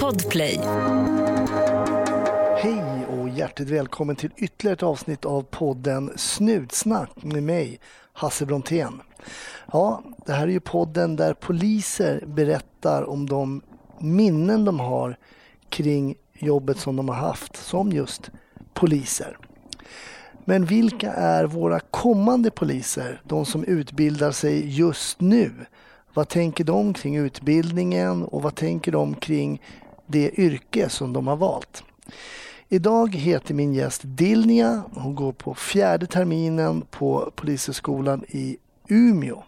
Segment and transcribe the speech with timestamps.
[0.00, 0.60] Podplay.
[2.58, 7.80] Hej och hjärtligt välkommen till ytterligare ett avsnitt av podden Snutsnack med mig,
[8.12, 9.02] Hasse Brontén.
[9.72, 13.62] Ja, det här är ju podden där poliser berättar om de
[13.98, 15.16] minnen de har
[15.68, 18.30] kring jobbet som de har haft som just
[18.72, 19.38] poliser.
[20.44, 25.52] Men vilka är våra kommande poliser, de som utbildar sig just nu?
[26.14, 29.62] Vad tänker de kring utbildningen och vad tänker de kring
[30.06, 31.84] det yrke som de har valt?
[32.68, 34.82] Idag heter min gäst Dilnia.
[34.94, 38.56] Hon går på fjärde terminen på Polishögskolan i
[38.88, 39.42] Umeå.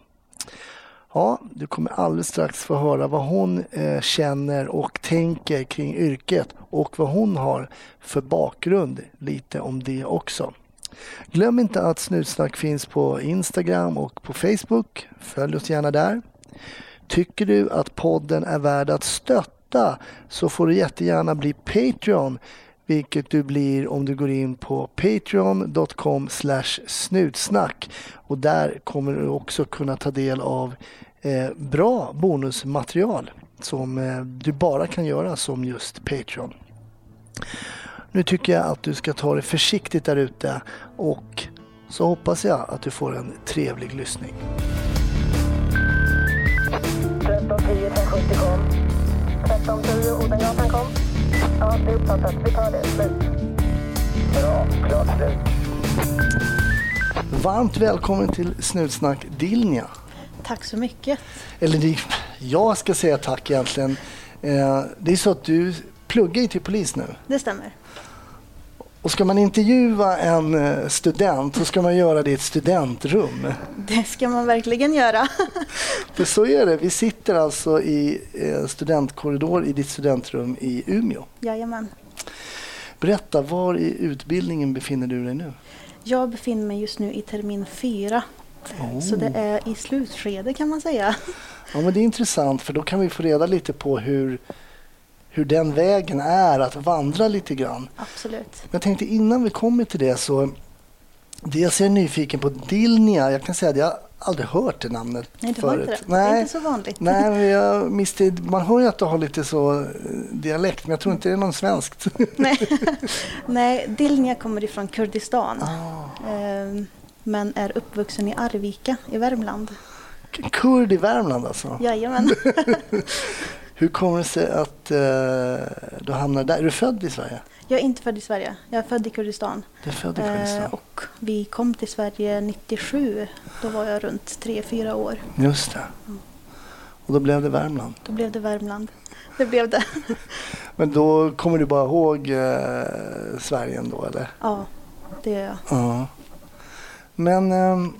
[1.13, 6.47] Ja, du kommer alldeles strax få höra vad hon eh, känner och tänker kring yrket
[6.69, 9.01] och vad hon har för bakgrund.
[9.17, 10.53] Lite om det också.
[11.31, 15.07] Glöm inte att Snutsnack finns på Instagram och på Facebook.
[15.19, 16.21] Följ oss gärna där.
[17.07, 22.39] Tycker du att podden är värd att stötta så får du jättegärna bli Patreon
[22.85, 26.29] vilket du blir om du går in på patreon.com
[26.87, 30.75] snutsnack och där kommer du också kunna ta del av
[31.21, 36.53] eh, bra bonusmaterial som eh, du bara kan göra som just Patreon.
[38.11, 40.61] Nu tycker jag att du ska ta det försiktigt där ute
[40.97, 41.47] och
[41.89, 44.33] så hoppas jag att du får en trevlig lyssning.
[49.47, 50.87] 1310 Odengatan kom.
[51.59, 52.35] Ja, det är uppfattat.
[52.45, 52.83] Vi tar det.
[52.83, 53.11] Slut.
[54.33, 54.67] Bra.
[54.87, 55.37] Klart slut.
[57.43, 59.87] Varmt välkommen till Snutsnack Dilnia.
[60.43, 61.19] Tack så mycket.
[61.59, 61.97] Eller det,
[62.39, 63.97] jag ska säga tack egentligen.
[64.41, 65.73] Eh, det är så att du
[66.07, 67.15] pluggar ju till polis nu.
[67.27, 67.75] Det stämmer.
[69.07, 73.53] Och ska man intervjua en eh, student så ska man göra det i ett studentrum.
[73.75, 75.27] Det ska man verkligen göra.
[76.13, 76.77] För så är det.
[76.77, 81.23] Vi sitter alltså i eh, studentkorridor i ditt studentrum i Umeå.
[81.39, 81.87] Jajamän.
[82.99, 85.53] Berätta, var i utbildningen befinner du dig nu?
[86.03, 88.23] Jag befinner mig just nu i termin fyra.
[89.09, 91.15] Så det är i slutskede kan man säga.
[91.73, 94.39] Ja, men det är intressant för då kan vi få reda lite på hur,
[95.37, 97.89] hur den vägen är att vandra lite grann.
[97.95, 98.63] Absolut.
[98.71, 100.49] Jag tänkte innan vi kommer till det så
[101.41, 103.31] dels är jag nyfiken på Dilnia.
[103.31, 105.89] Jag kan säga att jag har aldrig hört det namnet Nej, du har förut.
[105.89, 106.15] inte det.
[106.15, 106.99] Det är inte så vanligt.
[106.99, 109.87] Nej, men jag misste, man hör ju att du har lite så eh,
[110.31, 112.07] dialekt, men jag tror inte det är någon svenskt.
[112.35, 112.67] Nej.
[113.45, 115.63] Nej, Dilnia kommer ifrån Kurdistan.
[115.63, 116.29] Ah.
[116.29, 116.87] Ehm,
[117.23, 119.71] Men är uppvuxen i Arvika i Värmland.
[120.51, 121.77] Kurd i Värmland alltså.
[121.81, 122.29] Jajamän.
[123.79, 126.57] Hur kommer det sig att eh, du hamnar där?
[126.57, 127.39] Är du född i Sverige?
[127.67, 128.55] Jag är inte född i Sverige.
[128.69, 129.65] Jag är född i Kurdistan.
[129.83, 130.65] Du är född i Eh, Kurdistan.
[130.71, 133.27] och vi kom till Sverige 97.
[133.61, 135.15] Då var jag runt 3-4 år.
[135.35, 135.83] Just det.
[137.05, 137.93] Och då blev det Värmland.
[138.05, 138.91] Då blev det Värmland.
[139.37, 139.83] Det blev det.
[140.75, 144.29] Men då kommer du bara ihåg eh, Sverige ändå eller?
[144.41, 144.65] Ja,
[145.23, 145.57] det gör jag.
[145.69, 146.07] Ja.
[147.15, 147.93] Men ehm,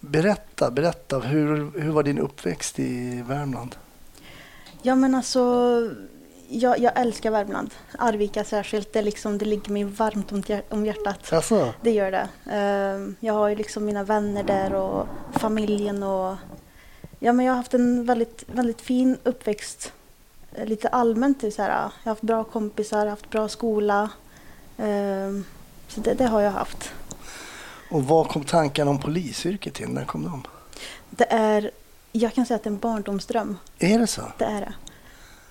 [0.00, 1.18] berätta, berätta.
[1.18, 3.76] Hur, hur var din uppväxt i Värmland?
[4.82, 5.40] Ja men alltså,
[6.48, 7.70] jag, jag älskar Värmland.
[7.98, 8.92] Arvika särskilt.
[8.92, 11.32] Det, liksom, det ligger mig varmt om, hjär- om hjärtat.
[11.32, 12.28] Alltså, Det gör det.
[12.50, 16.36] Ehm, Jag har ju liksom mina vänner där och familjen och
[17.18, 19.92] ja, men jag har haft en väldigt, väldigt fin uppväxt.
[20.54, 21.44] Eh, Lite allmänt.
[21.44, 24.10] är Så här, jag har haft bra kompisar, haft bra skola.
[24.78, 25.44] Ehm,
[25.88, 26.92] Så det, det har jag haft.
[27.90, 29.88] och var kom tankarna om polisyrket in?
[29.90, 30.42] När kom de?
[31.10, 31.70] Det är,
[32.12, 33.56] jag kan säga att det är en barndomsdröm.
[33.78, 34.22] Är det så?
[34.38, 34.72] Det är det.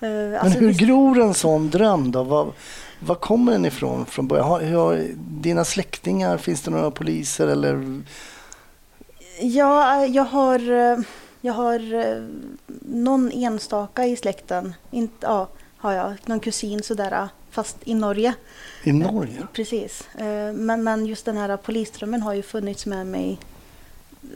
[0.06, 2.22] Eh, Men alltså, hur visst- gror en sån dröm då?
[2.22, 2.52] Var,
[3.00, 4.46] var kommer den ifrån från början?
[4.46, 8.02] Har, har, dina släktingar, finns det några poliser eller?
[9.40, 10.98] Ja, jag har, eh,
[11.40, 12.22] jag har eh,
[12.80, 14.74] någon enstaka i släkten.
[14.90, 16.14] Inte, ja, har jag.
[16.26, 18.34] Någon kusin sådär, fast i Norge.
[18.84, 19.46] I Norge?
[19.52, 20.08] Precis.
[20.54, 23.38] Men, men just den här polisdrömmen har ju funnits med mig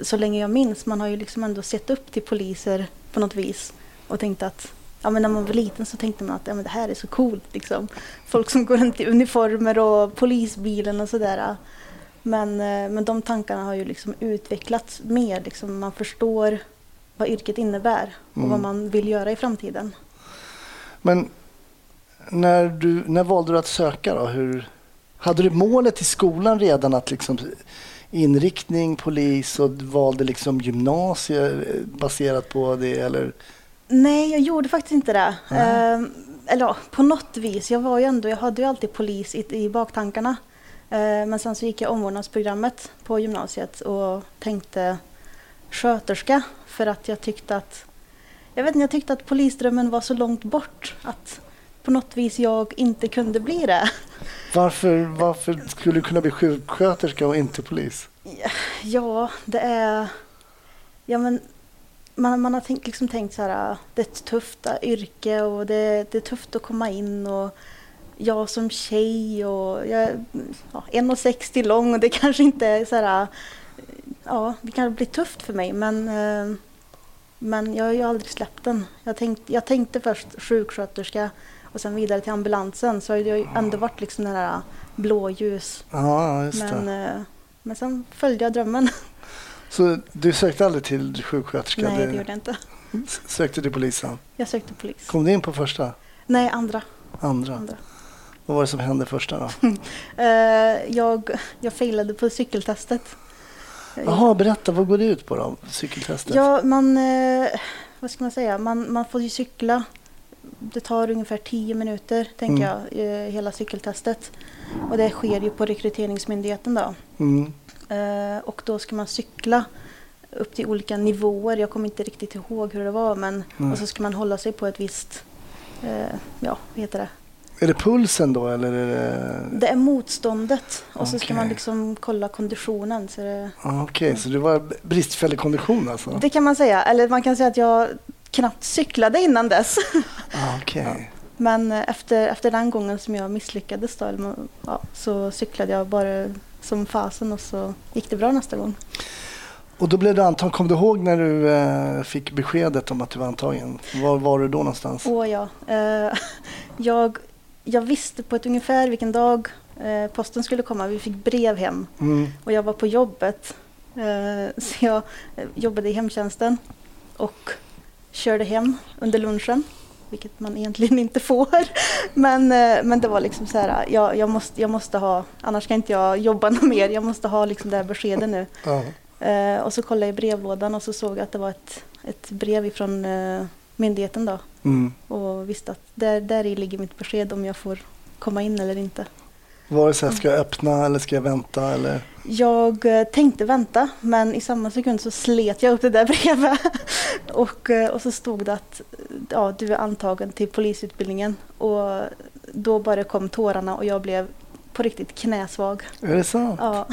[0.03, 0.87] så länge jag minns.
[0.87, 3.73] Man har ju liksom ändå sett upp till poliser på något vis
[4.09, 4.73] och tänkt att
[5.03, 6.95] Ja, men när man var liten så tänkte man att ja, men det här är
[6.95, 7.45] så coolt.
[7.53, 7.89] Liksom.
[8.27, 11.57] Folk som går runt i uniformer och polisbilen och sådär.
[12.23, 15.43] Men, eh, men de tankarna har ju liksom utvecklats mer.
[15.45, 15.79] Liksom.
[15.79, 16.59] Man förstår
[17.17, 18.51] vad yrket innebär och Mm.
[18.51, 19.95] vad man vill göra i framtiden.
[21.03, 21.29] Men
[22.31, 24.27] när, du, när valde du att söka då?
[24.27, 24.69] Hur,
[25.17, 27.39] hade du målet i skolan redan att liksom
[28.15, 33.33] inriktning polis och valde liksom gymnasie eh, baserat på det eller?
[33.89, 35.35] Nej, jag gjorde faktiskt inte det.
[35.57, 36.11] Ehm,
[36.47, 37.71] eller ja, på något vis.
[37.71, 40.37] Jag var ju ändå, jag hade ju alltid polis i, i baktankarna.
[40.91, 44.99] Ehm, men sen så gick jag omvårdnadsprogrammet på gymnasiet och tänkte
[45.71, 47.85] sköterska för att jag tyckte att
[48.55, 51.41] jag vet inte, jag tyckte att polisdrömmen var så långt bort att
[51.83, 53.91] på något vis jag inte kunde bli det.
[54.55, 58.09] Varför, varför skulle du kunna bli sjuksköterska och inte polis?
[58.83, 60.09] Ja, det är...
[61.07, 61.41] Ja, men
[62.15, 65.67] man, man har tänkt, liksom tänkt så här, det är ett tufft äh, yrke och
[65.67, 67.57] det, det är tufft att komma in och
[68.17, 70.25] jag som tjej och jag är
[70.73, 73.27] ja, 1,60 lång och det kanske inte är så här,
[74.25, 76.57] ja, det kan bli tufft för mig men, eh,
[77.39, 78.87] men jag har ju aldrig släppt den.
[79.05, 81.31] Jag, tänkt, jag tänkte först sjuksköterska
[81.75, 84.61] och sen vidare till ambulansen så har det ju ändå varit liksom den här
[84.97, 85.85] blåljus.
[85.91, 86.59] Ja, just.
[86.59, 87.21] Men, eh,
[87.63, 88.89] men sen följde jag drömmen.
[89.71, 91.83] Så du sökte aldrig till sjuksköterska?
[91.83, 92.57] Nej, det Du gjorde jag inte.
[93.27, 94.19] sökte till polisen?
[94.37, 95.07] Jag sökte polis.
[95.07, 95.93] Kom du in på första?
[96.27, 96.83] Nej, andra.
[97.21, 97.55] Andra?
[97.55, 97.75] andra.
[98.47, 99.69] Vad var det som hände första då?
[100.23, 100.27] Eh,
[100.97, 101.31] jag,
[101.61, 103.03] jag failade på cykeltestet.
[104.05, 104.73] Jaha, berätta.
[104.73, 105.57] Vad går det ut på då?
[105.69, 106.35] Cykeltestet?
[106.35, 106.99] Ja, man,
[108.01, 109.83] vad ska man säga, man, man får ju cykla.
[110.59, 112.79] Det tar ungefär 10 minuter, tänker Mm.
[112.93, 114.31] jag, eh, hela cykeltestet.
[114.91, 116.95] Och det sker ju på Rekryteringsmyndigheten då.
[117.19, 117.53] Mm.
[117.89, 119.65] Eh, och då ska man cykla
[120.31, 121.57] upp till olika nivåer.
[121.57, 123.73] Jag kommer inte riktigt ihåg hur det var, men Mm.
[123.73, 125.25] och så ska man hålla sig på ett visst,
[125.83, 127.09] eh, ja, vad heter det?
[127.61, 129.41] Är det pulsen då eller är det...
[129.59, 131.37] Det är motståndet och så ska Okej.
[131.37, 133.09] man liksom kolla konditionen.
[133.09, 136.11] Så det, Ah, Okej, så det var bristfällig kondition alltså?
[136.21, 137.89] det kan man säga, eller man kan säga att jag
[138.35, 139.77] knappt cyklade innan dess.
[140.33, 141.11] Ah, Okej.
[141.37, 144.35] Men eh, efter, efter den gången som jag misslyckades då,
[144.67, 146.27] ja, så cyklade jag bara
[146.61, 148.75] som fasen och så gick det bra nästa gång.
[149.79, 150.51] Och då blev du antagen.
[150.51, 153.79] Kom du ihåg när du eh, fick beskedet om att du var antagen?
[154.03, 155.03] Var var du då någonstans?
[155.07, 155.49] Åh ja.
[155.67, 156.13] Eh,
[156.77, 157.19] jag,
[157.65, 159.49] jag visste på ett ungefär vilken dag
[159.85, 160.87] eh, posten skulle komma.
[160.87, 162.27] Vi fick brev hem Mm.
[162.45, 163.55] och jag var på jobbet.
[164.59, 165.03] Så jag
[165.55, 166.59] jobbade i hemtjänsten
[167.17, 167.51] och
[168.15, 169.63] körde hem under lunchen.
[170.11, 171.49] Vilket man egentligen inte får.
[172.15, 175.67] Men, eh, men det var liksom så här, jag, jag, måste, jag måste ha, annars
[175.67, 176.89] kan inte jag jobba något mer.
[176.89, 178.47] Jag måste ha liksom det här beskedet nu.
[178.65, 178.83] Ja.
[179.27, 181.85] Eh, och så kollade jag i brevlådan och så såg jag att det var ett,
[182.05, 183.45] ett brev ifrån eh,
[183.77, 184.39] myndigheten då.
[184.63, 184.93] Mm.
[185.09, 187.79] Och visste att där, där i ligger mitt besked om jag får
[188.19, 189.07] komma in eller inte.
[189.69, 191.71] Var det så här, ska jag öppna eller ska jag vänta?
[191.71, 192.01] Eller?
[192.23, 196.61] Jag eh, tänkte vänta men i samma sekund så slet jag upp det där brevet.
[197.33, 198.81] och, eh, och så stod det att
[199.31, 201.37] ja, du är antagen till polisutbildningen.
[201.59, 202.01] Och
[202.53, 204.27] då bara kom tårarna och jag blev
[204.73, 205.83] på riktigt knäsvag.
[206.01, 206.61] Är det sant?
[206.63, 206.87] Ja,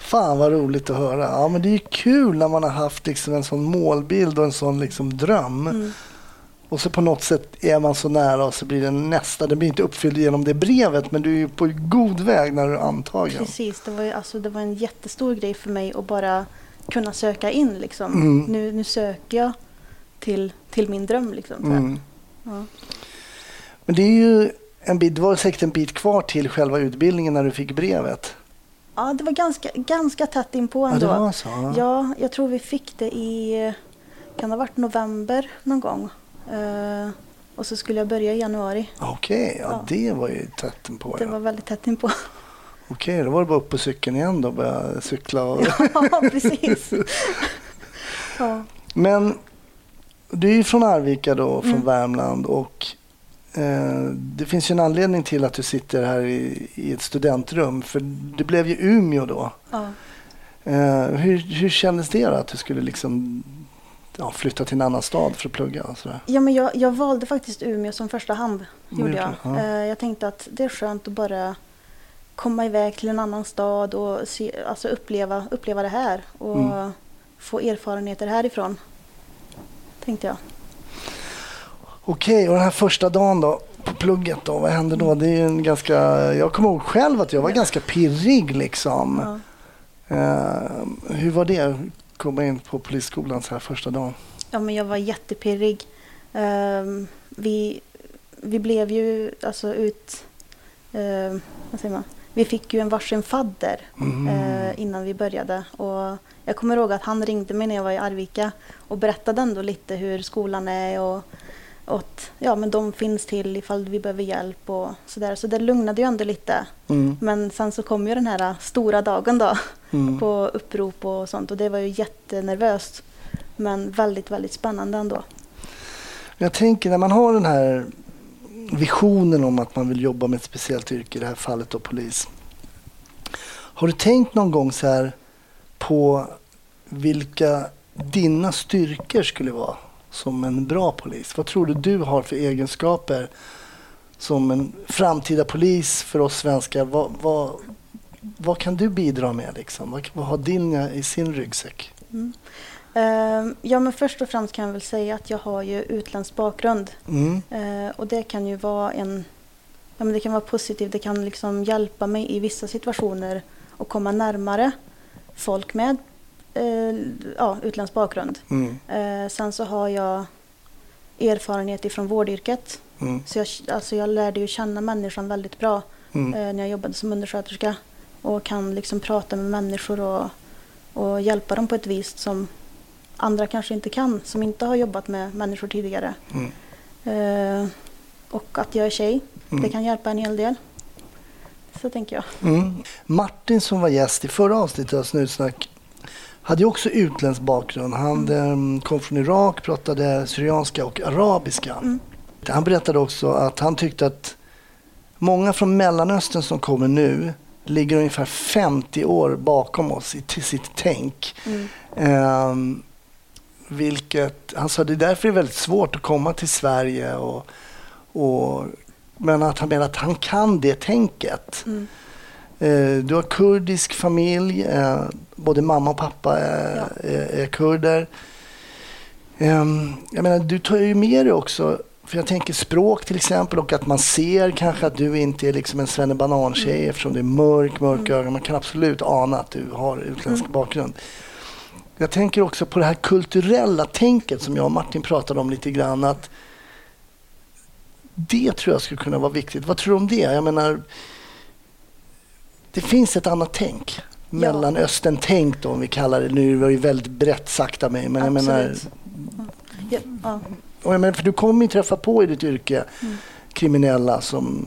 [0.00, 1.22] Fan vad roligt att höra.
[1.22, 4.44] Ja, men det är ju kul när man har haft liksom en sån målbild och
[4.44, 5.66] en sån liksom dröm.
[5.66, 5.92] mm,
[6.68, 9.46] Och så på något sätt är man så nära och så blir det nästa.
[9.46, 12.68] Det blir inte uppfylld genom det brevet men du är ju på god väg när
[12.68, 13.38] du är antagen.
[13.38, 13.80] precis.
[13.84, 16.46] Det var, ju, alltså, det var en jättestor grej för mig att bara
[16.88, 17.78] kunna söka in.
[17.78, 18.12] Liksom.
[18.12, 18.44] Mm.
[18.44, 19.52] Nu, nu söker jag
[20.18, 21.32] till, till min dröm.
[21.34, 21.64] Liksom.
[21.64, 22.00] Mm.
[22.42, 22.64] Ja.
[23.84, 27.34] Men det är ju en bit, det var säkert en bit kvar till själva utbildningen
[27.34, 28.34] när du fick brevet.
[28.94, 31.06] ja, det var ganska, ganska tätt inpå Ja, ändå.
[31.06, 31.48] det var så.
[31.48, 31.74] Ja.
[31.76, 33.72] Ja, jag tror vi fick det i,
[34.36, 36.08] kan det ha varit november någon gång.
[36.52, 37.08] Eh,
[37.56, 38.90] och så skulle jag börja i januari.
[38.98, 39.84] Okej, ja, Ja.
[39.88, 41.16] det var ju tätt på.
[41.16, 41.30] Det Ja.
[41.30, 42.10] var väldigt tätt inpå.
[42.88, 45.42] Okej, då var det bara upp på cykeln igen då och börja cykla.
[45.44, 45.62] Och...
[45.94, 46.92] ja, precis.
[48.38, 48.64] ja.
[48.94, 49.38] Men
[50.30, 51.84] du är ju från Arvika då, från Mm.
[51.84, 52.86] Värmland och
[53.54, 57.82] eh, det finns ju en anledning till att du sitter här i, i ett studentrum
[57.82, 58.00] för
[58.38, 59.52] det blev ju Umeå då.
[59.70, 59.88] Ja.
[60.64, 63.42] Eh, hur, hur kändes det då att du skulle liksom
[64.16, 65.82] ja, flytta till en annan stad för att plugga?
[65.82, 66.20] Och sådär?
[66.26, 68.66] ja, men jag, jag valde faktiskt Umeå som första hand.
[68.88, 69.30] Gjorde jag.
[69.42, 69.58] Ja.
[69.58, 71.54] Eh, jag tänkte att det är skönt att bara
[72.34, 76.22] komma iväg till en annan stad och se, alltså uppleva, uppleva det här.
[76.38, 76.92] Och Mm.
[77.38, 78.76] få erfarenheter härifrån.
[80.04, 80.36] Tänkte jag.
[82.04, 85.14] Okej, och den här första dagen då på plugget då, vad hände då?
[85.14, 85.94] Det är en ganska,
[86.34, 89.20] jag kommer ihåg själv att jag var ganska pirrig liksom.
[90.08, 90.16] Ja.
[90.16, 90.70] Eh,
[91.08, 91.76] hur var det
[92.16, 94.14] komma in på polisskolan så här första dagen?
[94.50, 95.84] Ja, men jag var jättepirrig.
[96.32, 97.80] Ehm, vi,
[98.36, 100.24] vi blev ju alltså ut...
[100.92, 102.04] ehm, vad säger man?
[102.34, 104.28] Vi fick ju en varsin fadder Mm.
[104.28, 105.64] eh, innan vi började.
[105.76, 108.52] Och jag kommer ihåg att han ringde mig när jag var i Arvika
[108.88, 111.22] och berättade ändå lite hur skolan är och,
[111.86, 115.34] och att ja, men de finns till ifall vi behöver hjälp och sådär.
[115.34, 116.66] Så det lugnade ju ändå lite.
[116.88, 117.16] Mm.
[117.20, 119.56] Men sen så kom ju den här stora dagen då
[119.90, 120.18] Mm.
[120.18, 123.02] på upprop och sånt och det var ju jättenervöst.
[123.56, 125.22] Men väldigt, väldigt spännande ändå.
[126.38, 127.86] Jag tänker när man har den här
[128.72, 131.78] visionen om att man vill jobba med ett speciellt yrke, i det här fallet då
[131.78, 132.28] polis.
[133.48, 135.12] Har du tänkt någon gång så här
[135.78, 136.26] på
[136.84, 139.76] vilka dina styrkor skulle vara
[140.16, 141.36] som en bra polis?
[141.36, 143.28] Vad tror du du har för egenskaper
[144.18, 146.84] som en framtida polis för oss svenskar?
[146.84, 147.50] Vad, vad,
[148.20, 149.54] vad kan du bidra med?
[149.56, 149.90] Liksom?
[149.90, 151.92] Vad, vad har din i sin ryggsäck?
[152.12, 152.32] Mm.
[152.94, 156.36] Eh, ja, men först och främst kan jag väl säga att jag har ju utländsk
[156.36, 156.90] bakgrund.
[157.08, 157.42] Mm.
[157.50, 159.24] Eh, och det kan ju vara en...
[159.98, 160.92] Ja, men det kan vara positivt.
[160.92, 163.42] Det kan liksom hjälpa mig i vissa situationer
[163.78, 164.70] att komma närmare
[165.34, 165.96] folk med eh,
[167.36, 168.38] ja, utländsk bakgrund.
[168.50, 168.78] Mm.
[168.88, 170.24] Eh, sen så har jag
[171.20, 172.80] erfarenhet ifrån vårdyrket.
[173.00, 173.22] Mm.
[173.26, 175.82] Så jag, alltså jag lärde ju känna människan väldigt bra
[176.12, 176.34] Mm.
[176.34, 177.74] eh, när jag jobbade som undersköterska.
[178.22, 180.24] Och kan liksom prata med människor och,
[180.92, 182.48] och hjälpa dem på ett vis som
[183.16, 186.14] andra kanske inte kan, som inte har jobbat med människor tidigare.
[187.04, 187.66] Eh,
[188.30, 189.20] och att jag är tjej,
[189.50, 189.62] Mm.
[189.62, 190.54] det kan hjälpa en hel del.
[191.82, 192.24] Så tänker jag.
[192.42, 192.82] Mm.
[193.06, 195.68] Martin som var gäst i förra avsnittet av Snutsnack
[196.46, 197.94] hade ju också utländsk bakgrund.
[197.94, 201.74] Han eh, kom från Irak, pratade syrianska och arabiska.
[201.74, 201.98] Mm.
[202.48, 204.36] Han berättade också att han tyckte att
[205.18, 207.32] många från Mellanöstern som kommer nu
[207.64, 211.34] ligger ungefär 50 år bakom oss i till sitt tänk.
[211.46, 211.68] Mm.
[211.96, 212.82] Ehm,
[213.68, 217.16] vilket, han sa det är därför det är väldigt svårt att komma till Sverige.
[217.16, 217.46] Och,
[218.12, 218.64] och,
[219.16, 221.62] men att han menar att han kan det tänket.
[221.66, 221.86] Mm.
[222.58, 225.00] Eh, du har kurdisk familj, eh,
[225.36, 227.08] både mamma och pappa är, Ja.
[227.10, 228.06] är, kurder.
[229.38, 233.58] Ehm, jag menar, du tar ju med dig också, för jag tänker språk till exempel
[233.58, 236.90] och att man ser kanske att du inte är liksom en svennebanan-tjej Mm.
[236.90, 238.32] eftersom det är mörk, mörk ögon.
[238.32, 240.52] Man kan absolut ana att du har utländsk Mm.
[240.52, 240.92] bakgrund.
[241.98, 245.70] Jag tänker också på det här kulturella tänket som jag och Martin pratade om lite
[245.70, 246.04] grann.
[246.04, 246.30] Att
[248.14, 249.66] det tror jag skulle kunna vara viktigt.
[249.66, 250.16] Vad tror du om det?
[250.20, 250.82] Jag menar,
[252.76, 254.00] det finns ett annat tänk.
[254.30, 256.28] Mellanöstern-tänk då, om vi kallar det.
[256.28, 258.08] Nu var det ju väldigt brett sagt av mig.
[258.08, 258.74] Men jag menar.
[259.90, 260.40] Ja, ja.
[260.82, 263.16] och jag menar, för du kommer ju träffa på i ditt yrke Mm.
[263.52, 264.66] kriminella som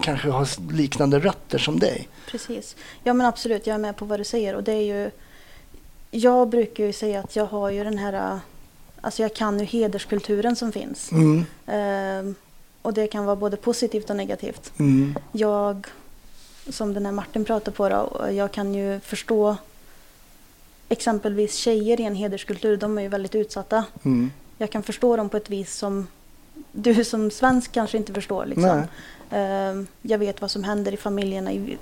[0.00, 2.08] kanske har liknande rötter som dig.
[2.30, 2.76] Precis.
[3.04, 4.54] Ja men absolut, jag är med på vad du säger.
[4.54, 5.10] Och det är ju,
[6.10, 8.38] jag brukar ju säga att jag har ju den här,
[9.00, 11.12] alltså jag kan ju hederskulturen som finns.
[11.12, 11.44] Mm.
[11.66, 12.34] Ehm,
[12.82, 14.72] och det kan vara både positivt och negativt.
[14.78, 15.14] Mm.
[15.32, 15.86] Jag,
[16.68, 19.56] som den här Martin pratar på då, jag kan ju förstå
[20.88, 23.84] exempelvis tjejer i en hederskultur, de är ju väldigt utsatta.
[24.02, 24.30] Mm.
[24.58, 26.06] Jag kan förstå dem på ett vis som
[26.72, 28.46] du som svensk kanske inte förstår.
[28.46, 28.78] Liksom.
[28.78, 28.86] Nej.
[29.30, 31.78] Ehm, jag vet vad som händer i familjerna i,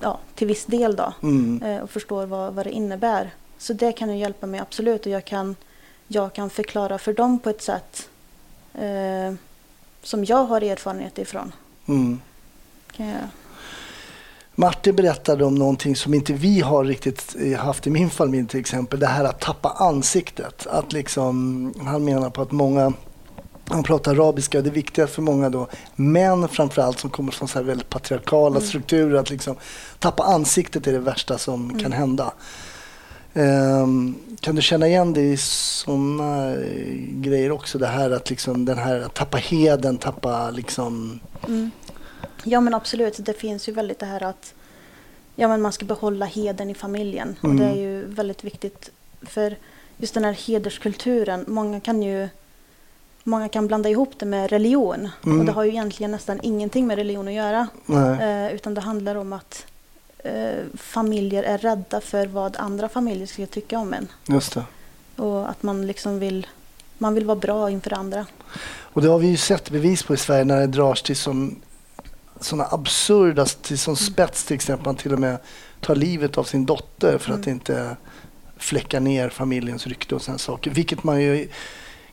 [0.00, 1.12] ja, till viss del då.
[1.22, 1.62] Mm.
[1.62, 3.30] eh, och förstår vad, vad det innebär.
[3.58, 5.56] Så det kan ju hjälpa mig absolut och jag kan,
[6.08, 8.08] jag kan förklara för dem på ett sätt
[8.74, 9.34] eh,
[10.02, 11.52] som jag har erfarenhet ifrån.
[11.86, 12.20] Mm.
[12.92, 13.20] Kan jag,
[14.60, 18.60] Martin berättade om någonting som inte vi har riktigt eh, haft i min familj till
[18.60, 19.00] exempel.
[19.00, 20.66] Det här att tappa ansiktet.
[20.66, 22.92] Att liksom, han menar på att många,
[23.68, 27.58] han pratar arabiska, det är viktigt för många då, män framförallt som kommer från så
[27.58, 28.68] här väldigt patriarkala Mm.
[28.68, 29.56] strukturer, att liksom
[29.98, 31.78] tappa ansiktet är det värsta som Mm.
[31.82, 32.32] kan hända.
[33.34, 36.54] Ehm, kan du känna igen dig i sådana
[37.10, 37.78] grejer också?
[37.78, 41.20] Det här att liksom, den här att tappa heden, tappa liksom...
[41.48, 41.70] mm.
[42.44, 44.54] Ja men absolut, det finns ju väldigt det här att
[45.36, 47.36] ja, men man ska behålla heden i familjen.
[47.40, 47.78] Och det är Mm.
[47.82, 48.90] ju väldigt viktigt.
[49.22, 49.56] För
[49.96, 52.28] just den här hederskulturen, många kan ju
[53.24, 55.40] Många kan blanda ihop det med religion Mm.
[55.40, 57.68] och det har ju egentligen nästan ingenting med religion att göra.
[58.20, 59.66] Eh, utan det handlar om att
[60.18, 64.08] eh, familjer är rädda för vad andra familjer ska tycka om en.
[64.26, 64.64] Just det.
[65.22, 66.46] Och att man liksom vill,
[66.98, 68.26] man vill vara bra inför andra.
[68.92, 71.56] Och det har vi ju sett bevis på i Sverige när det dras till sån,
[72.40, 74.86] såna absurda, till sån spets till exempel.
[74.86, 75.38] Man till och med
[75.80, 77.50] tar livet av sin dotter för att Mm.
[77.50, 77.96] inte
[78.56, 80.70] fläcka ner familjens rykte och sådana saker.
[80.70, 81.48] Vilket man ju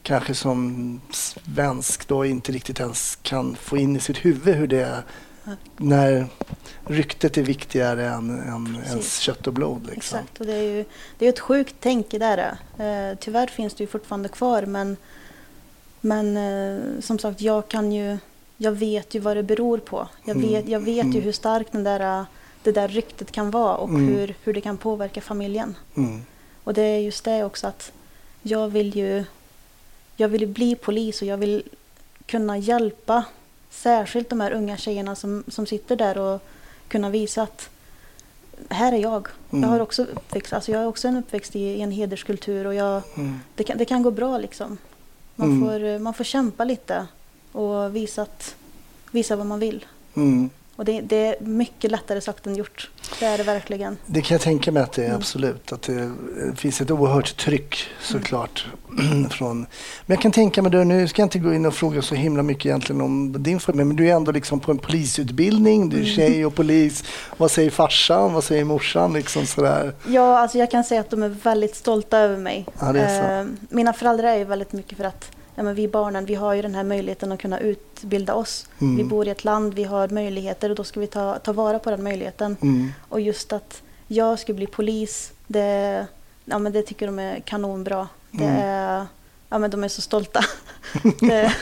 [0.04, 4.82] kanske som svensk då inte riktigt ens kan få in i sitt huvud hur det
[4.84, 5.02] är
[5.78, 6.28] när
[6.86, 8.92] ryktet är viktigare än, än Precis.
[8.92, 9.82] ens kött och blod.
[9.92, 10.20] Liksom.
[10.20, 10.86] Exakt, och det är ju
[11.18, 12.38] det är ett sjukt tänk där.
[12.78, 14.98] Eh, tyvärr finns det ju fortfarande kvar men,
[16.02, 18.18] men eh, som sagt jag kan ju,
[18.58, 20.08] jag vet ju vad det beror på.
[20.26, 20.50] Jag Mm.
[20.50, 21.22] vet, jag vet ju Mm.
[21.22, 22.26] hur starkt den där,
[22.64, 24.08] det där ryktet kan vara och Mm.
[24.08, 25.76] hur, hur det kan påverka familjen.
[26.64, 27.92] Och det är just det också att
[28.42, 29.24] jag vill ju
[30.20, 31.64] jag vill bli polis och jag vill
[32.26, 33.24] kunna hjälpa
[33.70, 36.42] särskilt de här unga tjejerna som, som sitter där och
[36.88, 37.70] kunna visa att
[38.70, 39.28] här är jag.
[39.52, 39.64] Mm.
[39.64, 42.74] Jag har också uppväxt, alltså jag är också en uppväxt i, i en hederskultur och
[42.76, 43.40] jag, Mm.
[43.56, 44.78] det, kan, det kan gå bra liksom.
[45.36, 45.62] Man, Mm.
[45.70, 47.08] får, man får kämpa lite
[47.58, 48.56] och visa, att,
[49.12, 49.86] visa vad man vill.
[50.16, 50.50] Mm.
[50.76, 52.90] Och det, det är mycket lättare sagt än gjort.
[53.20, 53.98] Det är det verkligen.
[54.06, 55.18] Det kan jag tänka mig att det är Mm.
[55.18, 55.72] absolut.
[55.72, 56.12] Att det
[56.56, 58.66] finns ett oerhört tryck såklart.
[59.32, 59.60] från,
[60.06, 62.16] men jag kan tänka mig, det, nu ska jag inte gå in och fråga så
[62.16, 65.96] himla mycket egentligen om din familj, men du är ändå liksom på en polisutbildning, du
[65.98, 66.16] är Mm.
[66.16, 67.04] tjej och polis.
[67.38, 68.34] Vad säger farsan?
[68.34, 69.14] Vad säger morsan?
[69.14, 69.94] Liksom sådär.
[70.08, 72.66] Ja, alltså jag kan säga att de är väldigt stolta över mig.
[72.80, 72.96] Ja.
[72.98, 76.54] Eh, mina föräldrar är ju väldigt mycket för att ja, men vi barnen, vi har
[76.54, 78.68] ju den här möjligheten att kunna utbilda oss.
[78.82, 78.98] Mm.
[78.98, 81.80] Vi bor i ett land, vi har möjligheter och då ska vi ta, ta vara
[81.80, 82.58] på den möjligheten.
[82.62, 82.94] Mm.
[83.10, 86.06] Och just att jag skulle bli polis, det,
[86.46, 88.08] ja, men det tycker de är kanonbra.
[88.32, 88.58] Det Mm.
[88.62, 89.06] är,
[89.50, 90.40] ja, men de är så stolta.
[91.20, 91.54] det,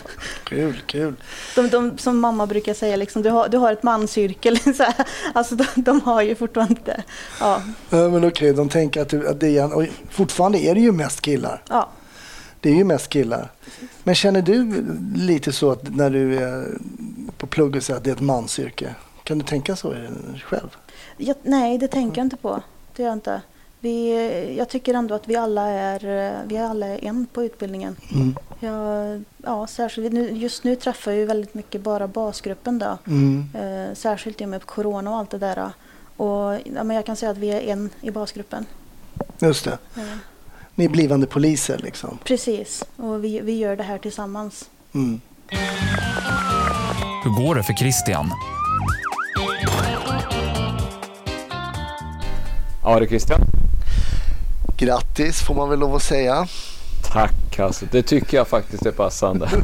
[0.44, 1.16] Kul, kul.
[1.56, 4.58] de, de, som mamma brukar säga, liksom, du, har, du har ett mansyrkel.
[5.34, 7.04] Alltså, de, de har ju fortfarande det.
[7.40, 10.82] Ja, Ja, men okej, de tänker att, du, att det är, och fortfarande är det
[10.82, 11.62] ju mest killar.
[11.70, 11.90] ja.
[12.66, 13.52] Det är ju mest killar.
[14.04, 16.78] Men känner du lite så att när du är
[17.38, 18.96] på plugget så att det är ett mansyrke?
[19.24, 19.94] Kan du tänka så
[20.44, 20.78] själv?
[21.18, 22.62] Jag, nej, det tänker jag inte på.
[22.96, 23.42] Det gör jag inte.
[23.80, 26.00] Vi, jag tycker ändå att vi alla är,
[26.46, 27.96] vi alla är en på utbildningen.
[28.14, 28.36] Mm.
[28.60, 32.80] Jag, ja, särskilt, nu, just nu träffar jag ju väldigt mycket bara basgruppen.
[32.80, 32.98] Då.
[33.08, 33.48] Mm.
[33.54, 35.72] Eh, särskilt i och med corona och allt det där.
[36.18, 38.66] Och, ja, men jag kan säga att vi är en i basgruppen.
[39.40, 39.78] Just det.
[39.96, 40.18] Eh,
[40.78, 42.18] Ni är blivande poliser liksom.
[42.24, 44.70] precis, och vi, vi gör det här tillsammans.
[44.94, 45.22] Mm.
[47.24, 48.32] Hur går det för Christian?
[52.84, 53.42] Ja du Christian.
[54.78, 56.48] Grattis får man väl lov att säga.
[57.12, 57.86] Tack alltså.
[57.92, 59.50] Det tycker jag faktiskt är passande.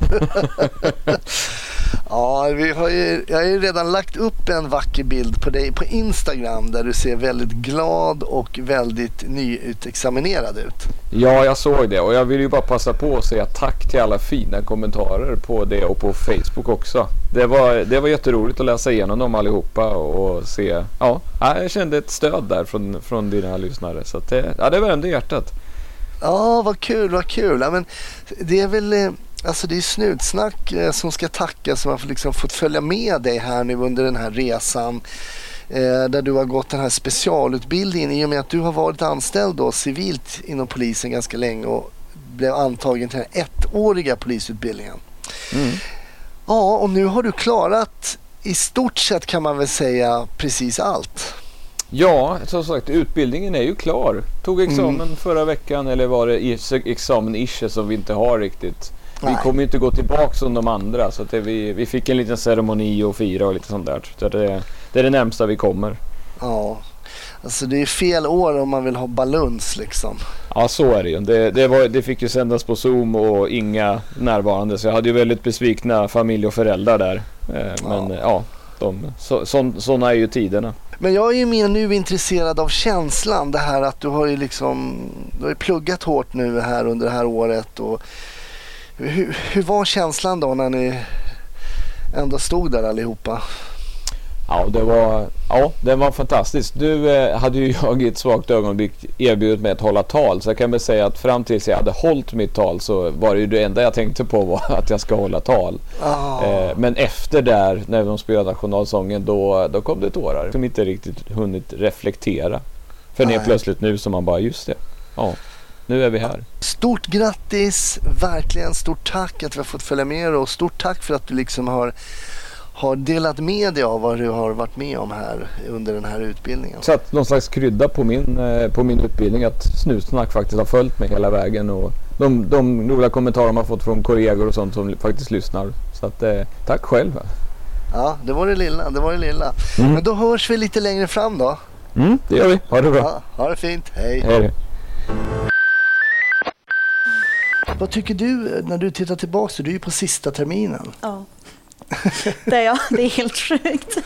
[2.11, 5.71] Ja, vi har ju, jag har ju redan lagt upp en vacker bild på dig
[5.71, 10.87] på Instagram där du ser väldigt glad och väldigt nyutexaminerad ut.
[11.11, 13.99] Ja, jag såg det och jag vill ju bara passa på att säga tack till
[13.99, 17.07] alla fina kommentarer på det och på Facebook också.
[17.33, 20.83] Det var, det var jätteroligt att läsa igenom dem allihopa och se.
[20.99, 25.07] Ja, jag kände ett stöd där från, från dina lyssnare så det, ja, det värmde
[25.07, 25.51] hjärtat.
[26.21, 27.61] Ja, vad kul, vad kul.
[27.61, 27.85] Ja, men
[28.39, 29.09] det är väl eh,
[29.45, 33.21] alltså det är snutsnack eh, som ska tacka som har fått liksom fått följa med
[33.21, 35.01] dig här nu under den här resan.
[35.69, 39.01] Eh, där du har gått den här specialutbildningen i och med att du har varit
[39.01, 41.91] anställd då civilt inom polisen ganska länge och
[42.35, 44.95] blev antagen till den ettåriga polisutbildningen.
[45.53, 45.71] Mm.
[46.45, 51.33] Ja, och nu har du klarat i stort sett kan man väl säga precis allt.
[51.89, 54.23] Ja, som sagt utbildningen är ju klar.
[54.43, 58.91] Tog examen förra veckan eller var det is- examen ische som vi inte har riktigt.
[59.21, 59.35] Vi Nej.
[59.43, 62.17] kommer ju inte gå tillbaka som de andra så att det, vi, vi fick en
[62.17, 64.01] liten ceremoni och fira och lite sånt där.
[64.17, 64.61] Så det,
[64.93, 65.95] det är det närmsta vi kommer.
[66.41, 66.77] Ja,
[67.43, 70.17] alltså det är fel år om man vill ha baluns liksom.
[70.55, 71.19] Ja så är det ju.
[71.19, 75.09] Det, det, var, det fick ju sändas på Zoom och inga närvarande så jag hade
[75.09, 77.21] ju väldigt besvikna familj och föräldrar där.
[77.47, 78.15] Eh, men Ja.
[78.15, 78.43] ja, ja
[78.79, 80.73] de, så, så, sådana är ju tiderna.
[80.99, 83.51] Men jag är ju mer nu intresserad av känslan.
[83.51, 84.95] Det här att du har ju liksom
[85.37, 87.79] du har ju pluggat hårt nu här under det här året.
[87.79, 88.01] Och
[89.01, 90.99] hur, hur var känslan då när ni
[92.15, 93.41] ändå stod där allihopa?
[94.47, 96.79] Ja, det var, ja, det var fantastiskt.
[96.79, 100.41] Du eh, hade ju jag i ett svagt ögonblick erbjudit mig att hålla tal.
[100.41, 103.35] Så jag kan väl säga att fram tills jag hade hållit mitt tal så var
[103.35, 105.79] det ju det enda jag tänkte på var att jag ska hålla tal.
[106.01, 110.51] Ah, Eh, men efter där, när de spelade nationalsången, då, då kom det tårar.
[110.51, 112.59] Som inte riktigt hunnit reflektera.
[113.13, 113.33] För Nej.
[113.33, 114.73] helt plötsligt nu som man bara, just det.
[115.15, 115.33] Ja,
[115.91, 116.43] nu är vi här.
[116.59, 117.99] Stort grattis!
[118.21, 121.33] Verkligen stort tack att vi har fått följa med och stort tack för att du
[121.33, 121.93] liksom har,
[122.73, 126.19] har delat med dig av vad du har varit med om här under den här
[126.19, 126.81] utbildningen.
[126.81, 130.99] Satt någon slags krydda på min, eh, på min utbildning att Snutsnack faktiskt har följt
[130.99, 131.69] mig hela vägen.
[131.69, 135.73] Och de, de roliga kommentarer man har fått från kollegor och sånt som faktiskt lyssnar.
[135.99, 137.19] Så att, eh, tack själv.
[137.93, 138.89] Ja, det var det lilla.
[138.89, 139.53] Det var det lilla.
[139.79, 139.93] Mm.
[139.93, 141.57] Men då hörs vi lite längre fram då.
[141.95, 142.59] Mm, det gör vi.
[142.69, 143.01] Ha det bra.
[143.01, 143.91] Ja, ha det fint.
[143.95, 144.23] Hej!
[144.25, 144.51] Hej.
[147.81, 149.63] Vad tycker du när du tittar tillbaka?
[149.63, 150.91] Du är ju på sista terminen.
[151.01, 151.25] Ja.
[152.45, 152.79] Det är jag.
[152.89, 153.97] Det är helt sjukt.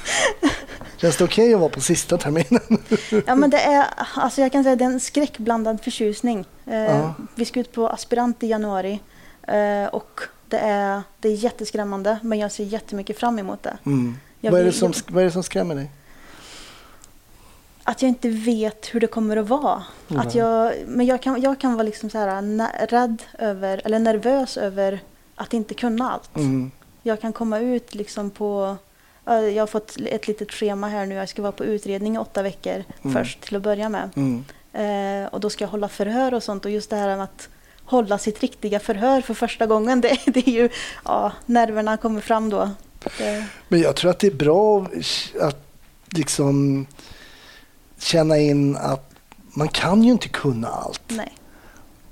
[0.98, 2.84] Känns det okej att vara på sista terminen?
[3.26, 3.86] Ja, men det är,
[4.16, 6.46] alltså jag kan säga det är en skräckblandad förtjusning.
[6.66, 7.12] Eh.
[7.36, 9.00] Vi ska ut på aspirant i januari
[9.48, 13.78] eh, och det är, det är jätteskrämmande men jag ser jättemycket fram emot det.
[13.86, 14.18] Mm.
[14.42, 15.92] Vad, är det som, vad är det som skrämmer dig?
[17.88, 19.84] Att jag inte vet hur det kommer att vara.
[20.10, 20.22] Mm.
[20.28, 24.58] Att jag, men jag kan, jag kan vara liksom så här, rädd över, eller nervös
[24.58, 25.00] över
[25.36, 26.36] att inte kunna allt.
[26.36, 26.72] Mm.
[27.04, 28.78] Jag kan komma ut liksom på...
[29.26, 31.16] ja, Jag har fått ett litet schema här nu.
[31.16, 33.14] Jag ska vara på utredning i åtta veckor Mm.
[33.18, 34.10] först till att börja med.
[34.16, 34.44] Mm.
[34.74, 36.66] Eh, och då ska jag hålla förhör och sånt.
[36.66, 37.50] Och just det här med att
[37.86, 40.02] hålla sitt riktiga förhör för första gången.
[40.02, 40.70] Det, det är ju...
[41.06, 42.70] Ja, nerverna kommer fram då.
[43.18, 44.88] Det, Men jag tror att det är bra
[45.42, 45.66] att
[46.10, 46.86] liksom
[48.00, 49.10] känna in att
[49.54, 51.02] man kan ju inte kunna allt.
[51.08, 51.34] nej.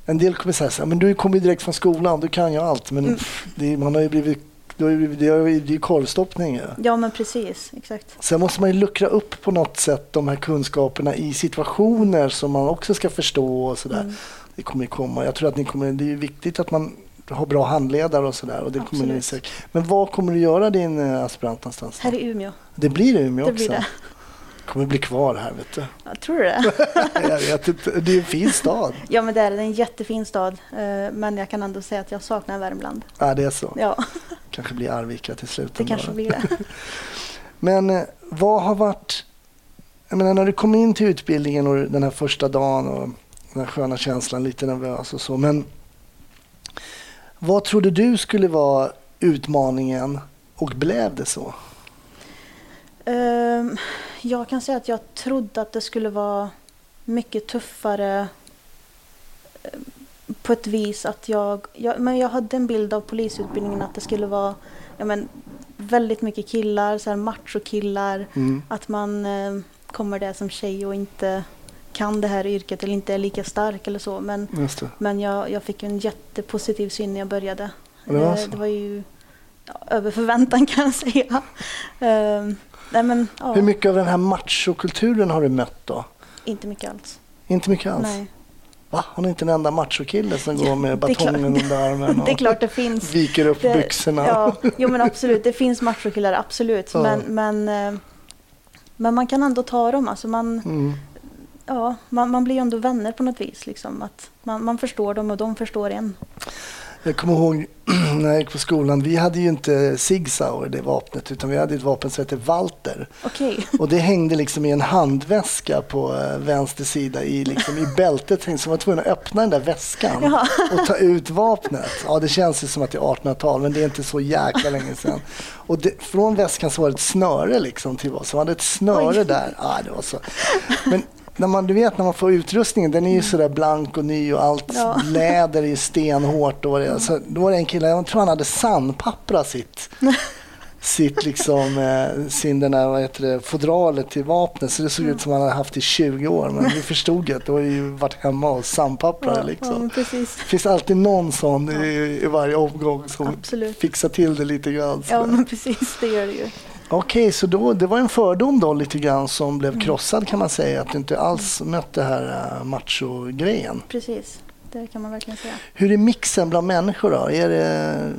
[0.05, 2.59] En del kommer säga så här, men du kommer direkt från skolan, du kan ju
[2.59, 2.91] allt.
[2.91, 3.19] Men Mm.
[3.55, 4.39] det, man har ju blivit,
[4.77, 6.55] det är ju korvstoppning.
[6.55, 6.63] Ja.
[6.83, 7.71] Ja, men precis.
[7.77, 8.15] Exakt.
[8.19, 12.51] Sen måste man ju luckra upp på något sätt de här kunskaperna i situationer som
[12.51, 14.01] man också ska förstå och sådär.
[14.01, 14.13] Mm.
[14.55, 15.25] Det kommer komma.
[15.25, 16.95] Jag tror att ni kommer, det är viktigt att man
[17.29, 18.61] har bra handledare och sådär.
[18.61, 19.25] Och det kommer ni Absolut.
[19.25, 19.51] säkert.
[19.71, 21.99] Men var kommer du göra din eh, aspirant någonstans?
[21.99, 22.51] Här i Umeå.
[22.75, 23.65] Det blir Umeå Det också.
[23.67, 23.85] blir det.
[24.65, 25.83] Kommer bli kvar här vet du.
[26.05, 26.73] Jag tror du det?
[27.29, 27.91] Jag vet inte.
[27.99, 28.93] Det är en fin stad.
[29.09, 30.53] Ja, men det är en jättefin stad.
[30.71, 33.01] Eh, Men jag kan ändå säga att jag saknar Värmland.
[33.17, 33.73] Ja, det är så.
[33.79, 34.03] Ja,
[34.51, 35.73] Kanske blir Arvika till slut.
[35.75, 36.43] det kanske blir det.
[37.59, 39.25] Men eh, vad har varit...
[40.09, 43.09] Jag menar när du kom in till utbildningen och den här första dagen och
[43.53, 45.37] den här sköna känslan, lite nervös och så.
[45.37, 45.65] Men
[47.39, 50.19] vad trodde du skulle vara utmaningen
[50.55, 51.53] och blev det så?
[53.05, 53.77] Ehm,
[54.25, 56.49] Jag kan säga att jag trodde att det skulle vara
[57.05, 58.27] mycket tuffare
[59.63, 59.79] eh,
[60.41, 61.99] på ett vis att jag, jag...
[61.99, 64.55] Men jag hade en bild av polisutbildningen att det skulle vara
[64.97, 65.29] ja, men,
[65.77, 68.27] väldigt mycket killar, så här machokillar.
[68.33, 68.63] Mm.
[68.67, 71.43] Att man eh, kommer där som tjej och inte
[71.93, 74.19] kan det här yrket eller inte är lika stark eller så.
[74.19, 74.47] Men,
[74.97, 77.69] men jag, jag fick en jättepositiv syn när jag började.
[78.05, 79.03] Det var Eh, det var ju
[79.65, 81.41] ja, över förväntan kan jag säga.
[82.89, 86.05] Nej men ja, Hur mycket av den här machokulturen har du mött då?
[86.45, 87.19] inte mycket alls.
[87.47, 88.03] Inte mycket alls?
[88.03, 88.27] Nej.
[88.89, 89.05] Va?
[89.07, 92.33] Har ni inte en enda machokille som går med är batongen under armen Det är
[92.33, 93.13] och klart det finns.
[93.13, 94.27] viker upp Det, byxorna?
[94.27, 96.91] ja, jo men absolut, det finns machokillar, absolut.
[96.93, 97.01] Ja.
[97.01, 97.99] Men, men, eh,
[98.95, 100.07] men man kan ändå ta dem.
[100.07, 100.93] Alltså man, Mm.
[101.65, 103.67] ja, man, man blir ju ändå vänner på något vis.
[103.67, 104.01] Liksom.
[104.01, 106.15] Att man, man förstår dem och de förstår en.
[107.05, 107.65] Jag kommer ihåg
[108.15, 111.57] när jag gick på skolan, vi hade ju inte Sig Sauer, det vapnet, utan vi
[111.57, 113.07] hade ett vapen som hette Walter.
[113.23, 113.67] Okej.
[113.79, 118.43] Och det hängde liksom i en handväska på eh, vänster sida i, liksom, i bältet.
[118.43, 120.47] Så man var tvungen att öppna den där väskan Jaha.
[120.71, 121.89] och ta ut vapnet.
[122.07, 124.69] Ja, det känns ju som att det är 1800-tal, men det är inte så jäkla
[124.69, 125.21] länge sedan.
[125.41, 128.25] Och det, från väskan så var det ett snöre liksom till vad.
[128.25, 129.25] Så man hade ett snöre Oj.
[129.25, 129.55] där.
[129.57, 130.17] Ja, det var så.
[130.85, 131.03] Men
[131.37, 134.33] när man, du vet när man får utrustningen, den är ju sådär blank och ny
[134.33, 135.01] och allt Ja.
[135.05, 136.65] läder är ju stenhårt.
[136.65, 139.89] Och det, så då var det en kille, jag tror han hade sandpapprat sitt
[140.81, 145.05] sitt liksom, eh, sin den där, vad heter det, fodralet till vapnet så det såg
[145.05, 146.49] ut som han hade haft i 20 år.
[146.49, 149.89] Men vi förstod ju att det har ju varit hemma och sandpapprade Ja, ja, liksom.
[149.89, 150.35] precis.
[150.35, 153.77] Det finns alltid någon sån i, i varje omgång som Absolut.
[153.79, 155.03] fixar till det lite grann.
[155.09, 155.97] Ja, men precis.
[155.99, 156.47] Det gör det ju.
[156.93, 159.59] Okej, så då, det var en fördom då lite grann som Mm.
[159.59, 160.81] blev krossad kan man säga.
[160.81, 163.81] Att du inte alls mötte det här uh, macho-grejen.
[163.87, 164.39] Precis.
[164.71, 165.53] Det kan man verkligen säga.
[165.73, 167.29] Hur är mixen bland människor då?
[167.29, 168.13] Är, det,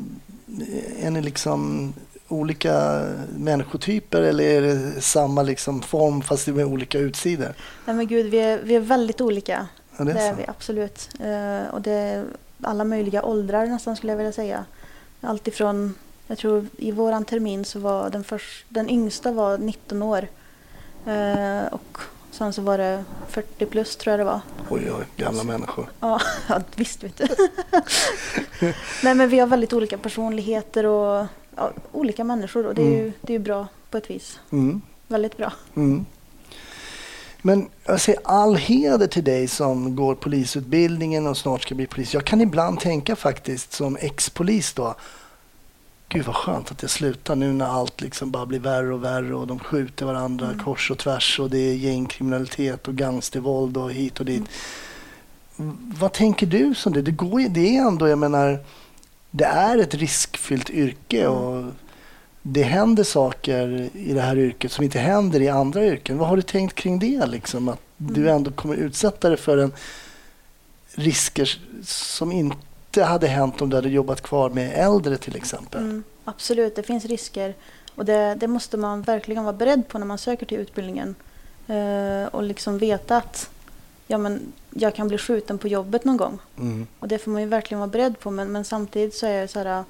[1.03, 1.93] är ni liksom
[2.29, 3.03] olika
[3.39, 7.55] människotyper eller är det samma liksom form fast med olika utsidor?
[7.85, 9.67] Nej men gud, vi är, vi är väldigt olika.
[9.97, 10.37] Ja, det Det är är så.
[10.37, 11.09] vi absolut.
[11.21, 12.25] Eh, och det är
[12.63, 14.65] alla möjliga åldrar nästan skulle jag vilja säga.
[15.21, 15.95] Alltifrån,
[16.27, 20.29] jag tror i våran termin så var den, först, den yngsta var 19 år.
[21.07, 21.99] Eh, och
[22.31, 24.41] sen så var det 40 plus tror jag det var.
[24.71, 25.87] Oj, oj, gamla människor.
[26.01, 27.27] Ja, ja visst vet du.
[29.03, 33.13] Nej men vi har väldigt olika personligheter och ja, olika människor och det är, ju,
[33.21, 34.41] det är bra på ett vis.
[34.51, 34.83] Mm.
[35.09, 35.53] Väldigt bra.
[35.77, 36.07] Mm.
[37.43, 42.15] Men jag säger all heder till dig som går polisutbildningen och snart ska bli polis.
[42.15, 44.95] Jag kan ibland tänka faktiskt som ex-polis då.
[46.09, 49.35] Gud vad skönt att jag slutar nu när allt liksom bara blir värre och värre
[49.35, 54.21] och de skjuter varandra kors och tvärs och det är gängkriminalitet och gangstervåld och hit
[54.21, 54.45] och dit.
[55.99, 57.03] Vad tänker du som det?
[57.03, 58.59] Det, går, det är ändå, jag menar,
[59.31, 61.65] det är ett riskfyllt yrke och
[62.43, 66.19] det händer saker i det här yrket som inte händer i andra yrken.
[66.19, 67.27] Vad har du tänkt kring det?
[67.27, 67.69] Liksom?
[67.69, 69.73] Att du ändå kommer utsätta dig för en
[70.95, 72.57] risker som inte
[73.03, 75.81] hade hänt om du hade jobbat kvar med äldre till exempel.
[75.81, 77.55] Mm, absolut, det finns risker.
[77.95, 81.15] Och det, det måste man verkligen vara beredd på när man söker till utbildningen.
[81.67, 83.51] Eh, och liksom veta att
[84.07, 86.39] ja, men jag kan bli skjuten på jobbet någon gång.
[86.59, 86.87] Mm.
[86.99, 88.31] Och det får man ju verkligen vara beredd på.
[88.31, 89.85] Men, men samtidigt så är jag så här.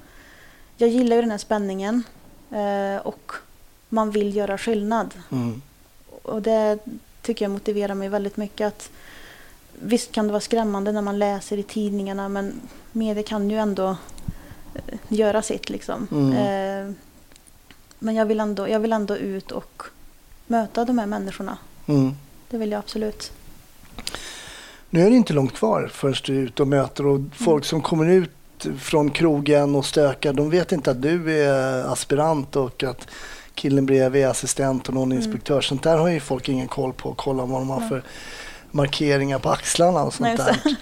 [0.77, 2.03] Jag gillar ju den här spänningen.
[2.51, 3.31] Eh, och
[3.89, 5.13] man vill göra skillnad.
[5.31, 5.61] Mm.
[6.21, 6.79] Och det
[7.21, 8.67] tycker jag motiverar mig väldigt mycket.
[8.67, 8.89] att
[9.81, 12.61] Visst kan det vara skrämmande när man läser i tidningarna men
[12.91, 13.97] media kan ju ändå
[14.73, 15.69] eh, göra sitt.
[15.69, 16.07] Liksom.
[16.11, 16.31] Mm.
[16.33, 16.93] Eh,
[17.99, 19.83] men jag vill, ändå, jag vill ändå ut och
[20.47, 21.57] möta de här människorna.
[21.85, 22.13] Mm.
[22.49, 23.31] Det vill jag absolut.
[24.89, 27.81] Nu är det inte långt kvar förrän du är ute och möter och folk som
[27.81, 28.31] kommer ut
[28.79, 30.33] från krogen och stökar.
[30.33, 33.07] De vet inte att du är aspirant och att
[33.53, 35.23] killen bredvid är assistent och någon Mm.
[35.23, 35.61] inspektör.
[35.61, 37.13] Sånt där har ju folk ingen koll på.
[37.13, 38.03] Kolla vad de har för
[38.75, 40.75] markeringar på axlarna och sånt Nej, där.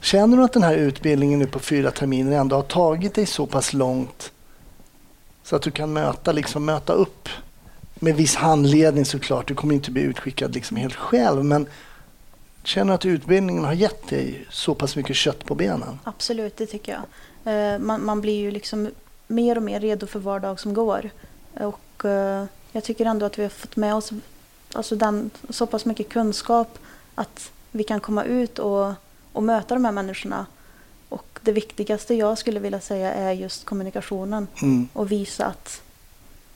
[0.00, 3.46] Känner du att den här utbildningen nu på fyra terminer ändå har tagit dig så
[3.46, 4.32] pass långt
[5.42, 7.28] så att du kan möta, liksom, möta upp
[7.94, 9.48] med viss handledning såklart.
[9.48, 11.66] Du kommer inte bli utskickad liksom helt själv men
[12.64, 15.98] känner du att utbildningen har gett dig så pass mycket kött på benen?
[16.04, 17.02] Absolut, det tycker jag.
[17.54, 18.90] Eh, Man, man blir ju liksom
[19.26, 21.10] mer och mer redo för var dag som går.
[21.54, 24.12] Och eh, jag tycker ändå att vi har fått med oss
[24.72, 26.78] alltså den, så pass mycket kunskap
[27.20, 28.92] att vi kan komma ut och,
[29.32, 30.46] och möta de här människorna.
[31.08, 34.88] Och det viktigaste jag skulle vilja säga är just kommunikationen Mm.
[34.92, 35.82] och visa att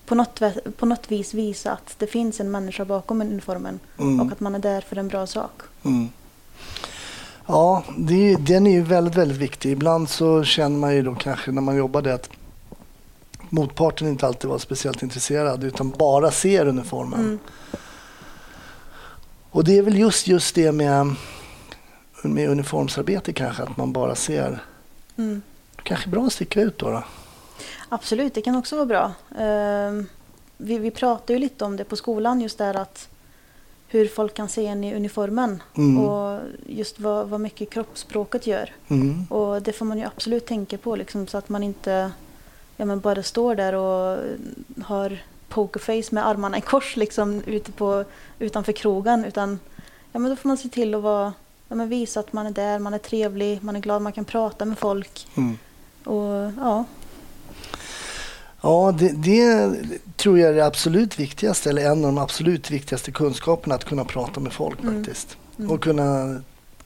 [0.07, 0.40] på något,
[0.77, 4.20] på något vis visa att det finns en människa bakom uniformen Mm.
[4.20, 5.61] och att man är där för en bra sak.
[5.83, 6.09] Mm.
[7.46, 9.70] Ja, det den är ju väldigt, väldigt viktig.
[9.72, 12.31] Ibland så känner man ju då kanske när man jobbar det att
[13.48, 17.20] motparten inte alltid var speciellt intresserad utan bara ser uniformen.
[17.20, 17.38] Mm.
[19.53, 21.15] Och det är väl just, just det med,
[22.23, 24.59] med uniformsarbete kanske, att man bara ser.
[25.17, 25.43] Mm.
[25.83, 26.91] Kanske bra att sticka ut då.
[26.91, 27.05] då.
[27.88, 29.12] Absolut, det kan också vara bra.
[29.38, 30.07] Ehm,
[30.57, 33.09] vi, vi pratar ju lite om det på skolan, just där att
[33.88, 36.05] hur folk kan se en i uniformen Mm.
[36.05, 38.71] och just vad, vad mycket kroppsspråket gör.
[38.88, 39.25] Mm.
[39.31, 42.11] Och det får man ju absolut tänka på liksom, så att man inte
[42.77, 44.19] ja, men bara står där och
[44.85, 45.19] har
[45.53, 48.05] pokerface med armarna i kors liksom, ute på,
[48.38, 49.25] utanför krogen.
[49.25, 49.59] Utan
[50.12, 51.33] ja, men då får man se till att vara,
[51.69, 54.25] ja, men visa att man är där, man är trevlig, man är glad, man kan
[54.25, 55.27] prata med folk.
[55.37, 55.59] Mm.
[56.05, 56.85] Och ja,
[58.65, 59.73] Ja, det, det
[60.17, 64.05] tror jag är det absolut viktigaste, eller en av de absolut viktigaste kunskaperna, att kunna
[64.05, 64.95] prata med folk Mm.
[65.05, 65.37] faktiskt.
[65.59, 65.71] Mm.
[65.71, 66.41] Och kunna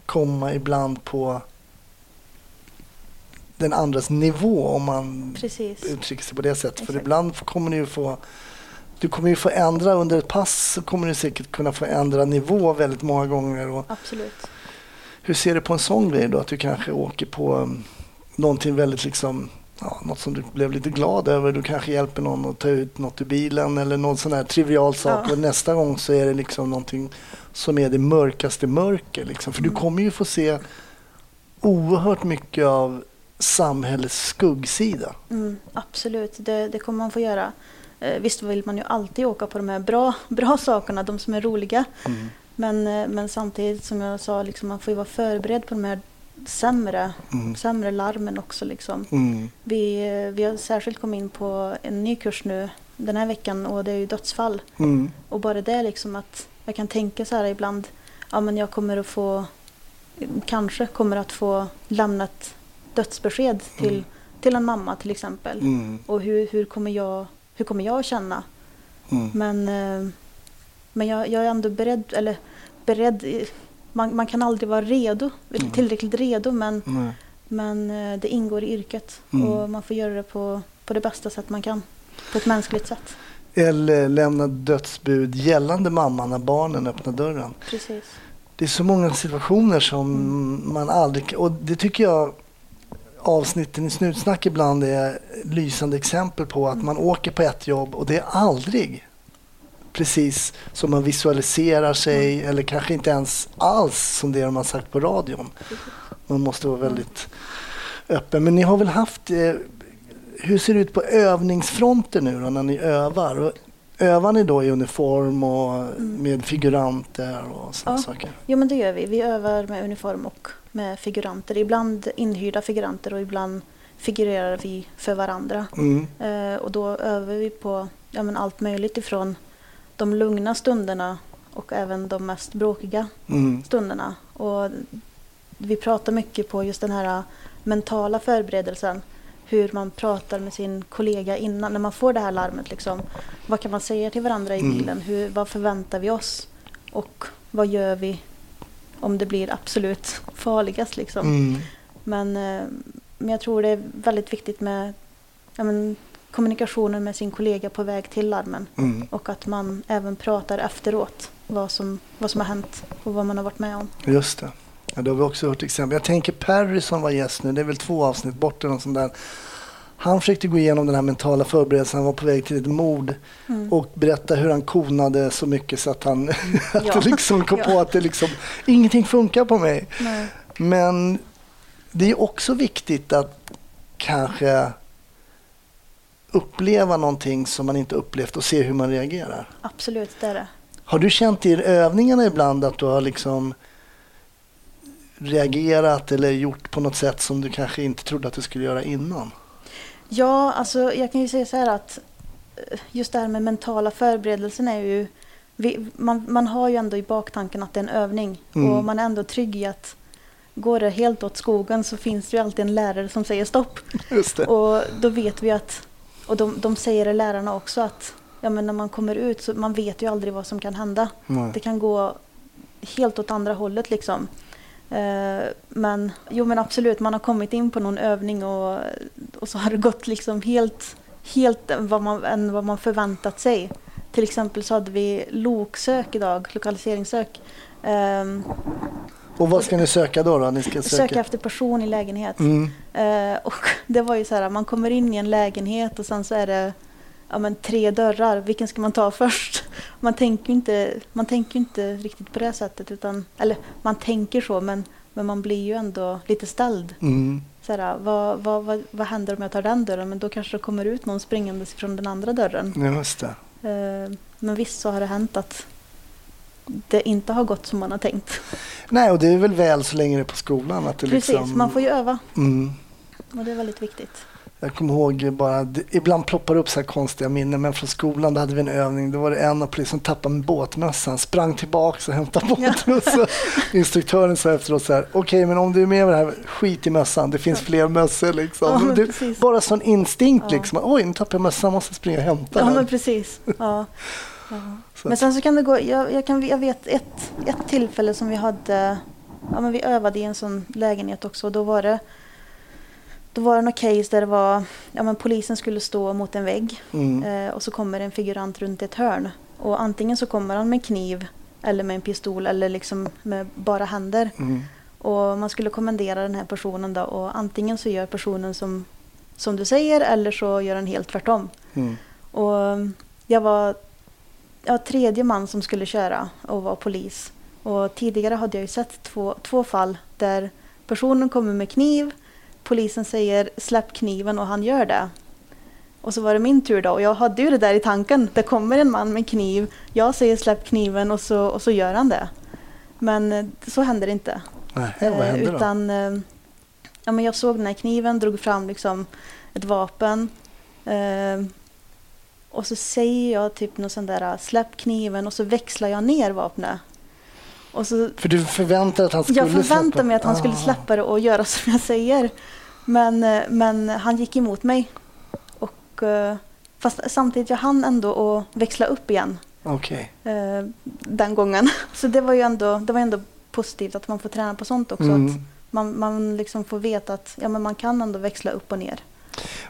[0.06, 1.40] komma ibland på
[3.56, 5.84] den andras nivå om man precis.
[5.84, 6.76] uttrycker sig på det sättet.
[6.78, 7.02] För Exakt.
[7.02, 8.16] ibland kommer du ju få
[9.00, 12.24] du kommer ju få ändra under ett pass så kommer du säkert kunna få ändra
[12.24, 13.68] nivå väldigt många gånger.
[13.68, 14.46] Och Absolut.
[15.22, 16.38] hur ser du på en sån grej då?
[16.38, 17.84] Att du kanske åker på um,
[18.36, 19.48] någonting väldigt liksom
[19.80, 21.52] Ja, något som du blev lite glad över.
[21.52, 24.94] Du kanske hjälper någon att ta ut något ur bilen eller någon sån här trivial
[24.94, 25.26] sak.
[25.28, 25.32] Ja.
[25.32, 27.10] Och nästa gång så är det liksom någonting
[27.52, 29.24] som är det mörkaste mörker.
[29.24, 29.52] Liksom.
[29.52, 29.80] För du Mm.
[29.80, 30.58] kommer ju få se
[31.60, 33.04] oerhört mycket av
[33.38, 35.14] samhällets skuggsida.
[35.30, 37.52] Mm, absolut, det, det kommer man få göra.
[38.00, 41.34] Eh, visst vill man ju alltid åka på de här bra, bra sakerna, de som
[41.34, 41.84] är roliga.
[42.06, 42.28] Mm.
[42.56, 45.84] Men, eh, men samtidigt som jag sa, liksom, man får ju vara förberedd på de
[45.84, 46.00] här
[46.46, 47.54] sämre, Mm.
[47.56, 48.64] sämre larmen också.
[48.64, 49.04] Liksom.
[49.10, 49.50] Mm.
[49.64, 53.66] Vi, eh, vi har särskilt kommit in på en ny kurs nu den här veckan
[53.66, 54.62] och det är ju dödsfall.
[54.78, 55.10] Mm.
[55.28, 57.88] Och bara det liksom att jag kan tänka så här ibland,
[58.32, 59.44] ja men jag kommer att få,
[60.44, 62.54] kanske kommer att få lämna ett
[62.94, 64.04] dödsbesked till, Mm.
[64.40, 65.58] till en mamma till exempel.
[65.60, 65.98] Mm.
[66.06, 68.42] Och hur, hur, kommer jag, hur kommer jag att känna?
[69.10, 69.30] Mm.
[69.34, 70.08] Men, eh,
[70.92, 72.36] men jag, jag är ändå beredd, eller
[72.86, 73.46] beredd,
[73.92, 75.70] man, man kan aldrig vara redo, Mm.
[75.70, 76.82] tillräckligt redo men,
[77.48, 79.48] men eh, det ingår i yrket Mm.
[79.48, 81.82] och man får göra det på, på det bästa sätt man kan.
[82.32, 83.16] På ett mänskligt sätt.
[83.54, 87.54] Eller lämna dödsbud gällande mamman när barnen öppnar dörren.
[87.70, 88.04] Precis.
[88.56, 90.72] Det är så många situationer som Mm.
[90.72, 91.34] man aldrig...
[91.36, 92.32] Och det tycker jag
[93.28, 96.68] avsnitten i Snutsnack ibland är lysande exempel på.
[96.68, 96.86] Att Mm.
[96.86, 99.06] man åker på ett jobb och det är aldrig
[99.92, 102.48] precis som man visualiserar sig Mm.
[102.50, 105.50] eller kanske inte ens alls som det de har sagt på radion.
[106.26, 107.28] Man måste vara väldigt
[108.08, 108.44] öppen.
[108.44, 109.30] Men ni har väl haft...
[109.30, 109.52] Eh,
[110.40, 113.38] hur ser det ut på övningsfronten nu då när ni övar?
[113.40, 113.52] Och
[113.98, 118.02] övar ni då i uniform och med figuranter och sådana Ja.
[118.02, 118.30] saker?
[118.46, 119.06] Jo men det gör vi.
[119.06, 121.56] Vi övar med uniform och med figuranter.
[121.58, 123.62] Ibland inhyrda figuranter och ibland
[123.96, 125.66] figurerar vi för varandra.
[125.76, 126.06] Mm.
[126.18, 129.36] Eh, och då övar vi på ja, men allt möjligt ifrån
[129.96, 131.18] de lugna stunderna
[131.52, 133.64] och även de mest bråkiga Mm.
[133.64, 134.14] stunderna.
[134.32, 134.70] Och
[135.58, 137.22] vi pratar mycket på just den här
[137.62, 139.02] mentala förberedelsen.
[139.48, 142.70] Hur man pratar med sin kollega innan, när man får det här larmet.
[142.70, 143.02] Liksom.
[143.46, 144.78] Vad kan man säga till varandra i Mm.
[144.78, 145.00] bilen?
[145.00, 146.48] Hur, vad förväntar vi oss?
[146.92, 148.20] Och vad gör vi
[149.00, 150.96] om det blir absolut farligast?
[150.96, 151.26] Liksom.
[151.26, 151.60] Mm.
[152.04, 152.66] Men, eh,
[153.18, 154.92] men jag tror det är väldigt viktigt med
[155.56, 155.96] men,
[156.30, 158.66] kommunikationen med sin kollega på väg till larmen.
[158.76, 159.08] Mm.
[159.10, 163.36] Och att man även pratar efteråt vad som, vad som har hänt och vad man
[163.36, 163.88] har varit med om.
[164.04, 164.50] Just det.
[164.94, 165.94] Ja, det har vi också hört exempel.
[165.94, 168.82] Jag tänker Perry som var gäst nu, det är väl två avsnitt bort eller något
[168.82, 169.10] sånt där.
[169.98, 173.14] Han försökte gå igenom den här mentala förberedelsen, han var på väg till ett mord
[173.48, 173.72] Mm.
[173.72, 176.28] och berätta hur han konade så mycket så att han
[176.74, 177.00] att Ja.
[177.04, 177.82] liksom kom på Ja.
[177.82, 178.28] att det liksom,
[178.66, 179.86] ingenting funkar på mig.
[180.00, 180.26] Nej.
[180.58, 181.18] Men
[181.92, 183.50] det är också viktigt att
[183.96, 184.72] kanske
[186.30, 189.48] uppleva någonting som man inte upplevt och se hur man reagerar.
[189.60, 190.46] Absolut, det är det.
[190.84, 193.54] Har du känt i övningarna ibland att du har liksom
[195.18, 198.82] reagerat eller gjort på något sätt som du kanske inte trodde att du skulle göra
[198.82, 199.30] innan?
[200.08, 201.98] Ja, alltså jag kan ju säga så här att
[202.56, 205.06] eh, just det här med mentala förberedelsen är ju...
[205.56, 208.72] Vi, man, man har ju ändå i baktanken att det är en övning Mm.
[208.72, 209.96] och man är ändå trygg i att
[210.54, 213.78] går det helt åt skogen så finns det ju alltid en lärare som säger stopp.
[214.10, 214.46] Just det.
[214.46, 215.88] Och då vet vi att,
[216.26, 219.54] och de, de säger det lärarna också att ja, men när man kommer ut så
[219.54, 221.08] man vet ju aldrig vad som kan hända.
[221.26, 221.50] Nej.
[221.54, 222.16] Det kan gå
[222.96, 224.28] helt åt andra hållet liksom.
[224.90, 228.78] Eh, men jo men absolut, man har kommit in på någon övning och,
[229.38, 230.96] och så har det gått liksom helt,
[231.34, 233.70] helt vad man, än vad man förväntat sig.
[234.12, 237.40] Till exempel så hade vi loksök idag, lokaliseringssök.
[237.82, 238.44] Ehm,
[239.36, 240.38] Och vad ska ni söka då?
[240.38, 240.50] då?
[240.50, 240.82] Ni ska söka...
[240.82, 242.38] söka efter person i lägenhet.
[242.40, 242.70] Mm.
[242.92, 246.24] Eh, och det var ju så här, man kommer in i en lägenhet och sen
[246.24, 246.72] så är det
[247.30, 248.36] ja, men tre dörrar.
[248.40, 249.64] Vilken ska man ta först?
[250.00, 252.90] Man tänker ju inte, man tänker inte riktigt på det sättet.
[252.90, 254.84] Utan, eller man tänker så men,
[255.14, 256.94] men man blir ju ändå lite ställd.
[257.00, 257.42] Mm.
[257.62, 260.08] Så här, vad, vad, vad, vad händer om jag tar den dörren?
[260.08, 262.94] Men då kanske det kommer ut någon springandes från den andra dörren.
[262.96, 263.34] Just det.
[263.68, 265.66] Eh, men visst så har det hänt att
[266.66, 268.40] det inte har gått som man har tänkt.
[268.88, 270.86] Nej, och det är väl väl så länge det är på skolan.
[270.86, 271.58] Att det Precis, liksom...
[271.58, 272.18] man får ju öva.
[272.36, 272.72] mm.
[273.30, 274.26] Och det är väldigt viktigt.
[274.60, 278.34] Jag kommer ihåg bara, ibland ploppar det upp så här konstiga minnen, men från skolan
[278.34, 279.10] då hade vi en övning.
[279.10, 283.26] Då var det en av polisen som tappade med båtmössan, sprang tillbaka och hämtade båtmössan.
[283.72, 286.86] Instruktören sa efteråt så här, okej men om du är med med det här, skit
[286.86, 288.68] i mössan, det finns fler mössor liksom.
[288.88, 290.56] Ja, det, bara sån instinkt Ja.
[290.56, 292.74] liksom, oj nu tappade jag mössan, måste springa och hämta Ja den.
[292.74, 293.40] men precis.
[293.58, 293.84] Ja.
[295.02, 298.28] Men sen så kan det gå, jag, jag, kan, jag vet ett, ett tillfälle som
[298.28, 298.96] vi hade,
[299.52, 301.98] ja men vi övade i en sån lägenhet också och då var det
[303.36, 306.44] då var det något case där det var, ja men polisen skulle stå mot en
[306.44, 307.22] vägg Mm.
[307.22, 309.28] eh, och så kommer en figurant runt ett hörn.
[309.58, 311.26] Och antingen så kommer han med kniv
[311.62, 314.30] eller med en pistol eller liksom med bara händer.
[314.38, 314.62] Mm.
[314.98, 318.84] Och man skulle kommendera den här personen då och antingen så gör personen som,
[319.36, 321.50] som du säger eller så gör den helt tvärtom.
[321.74, 321.96] Mm.
[322.30, 322.78] Och
[323.26, 323.74] jag var
[324.64, 327.32] ja, tredje man som skulle köra och var polis.
[327.62, 330.50] Och tidigare hade jag ju sett två, två fall där
[330.86, 332.10] personen kommer med kniv,
[332.66, 335.08] polisen säger släpp kniven och han gör det.
[336.00, 338.28] Och så var det min tur då och jag hade ju det där i tanken.
[338.34, 341.94] Det kommer en man med kniv, jag säger släpp kniven och så, och så gör
[341.94, 342.28] han det.
[342.98, 344.40] Men eh, så hände det inte.
[344.74, 345.56] Nej, vad Eh, hände då?
[345.56, 346.18] Utan, eh,
[347.04, 349.06] ja, men jag såg den här kniven, drog fram liksom
[349.54, 350.28] ett vapen.
[352.50, 356.30] Och så säger jag typ något sånt där, släpp kniven och så växlar jag ner
[356.30, 356.80] vapnet.
[357.84, 360.02] Så, För du förväntade att han skulle jag förväntade släppa?
[360.02, 360.64] mig att han skulle Ah.
[360.64, 362.30] släppa det och göra som jag säger.
[362.84, 364.90] Men, eh, men han gick emot mig.
[365.58, 366.36] Och, eh,
[366.78, 370.12] fast samtidigt jag hann ändå att växla upp igen Okej.
[370.24, 370.66] eh,
[371.00, 371.68] den gången.
[371.94, 374.92] Så det var ju ändå, det var ändå positivt att man får träna på sånt
[374.92, 375.04] också.
[375.04, 375.44] Att Mm.
[375.70, 379.00] man, man liksom får veta att ja, men man kan ändå växla upp och ner.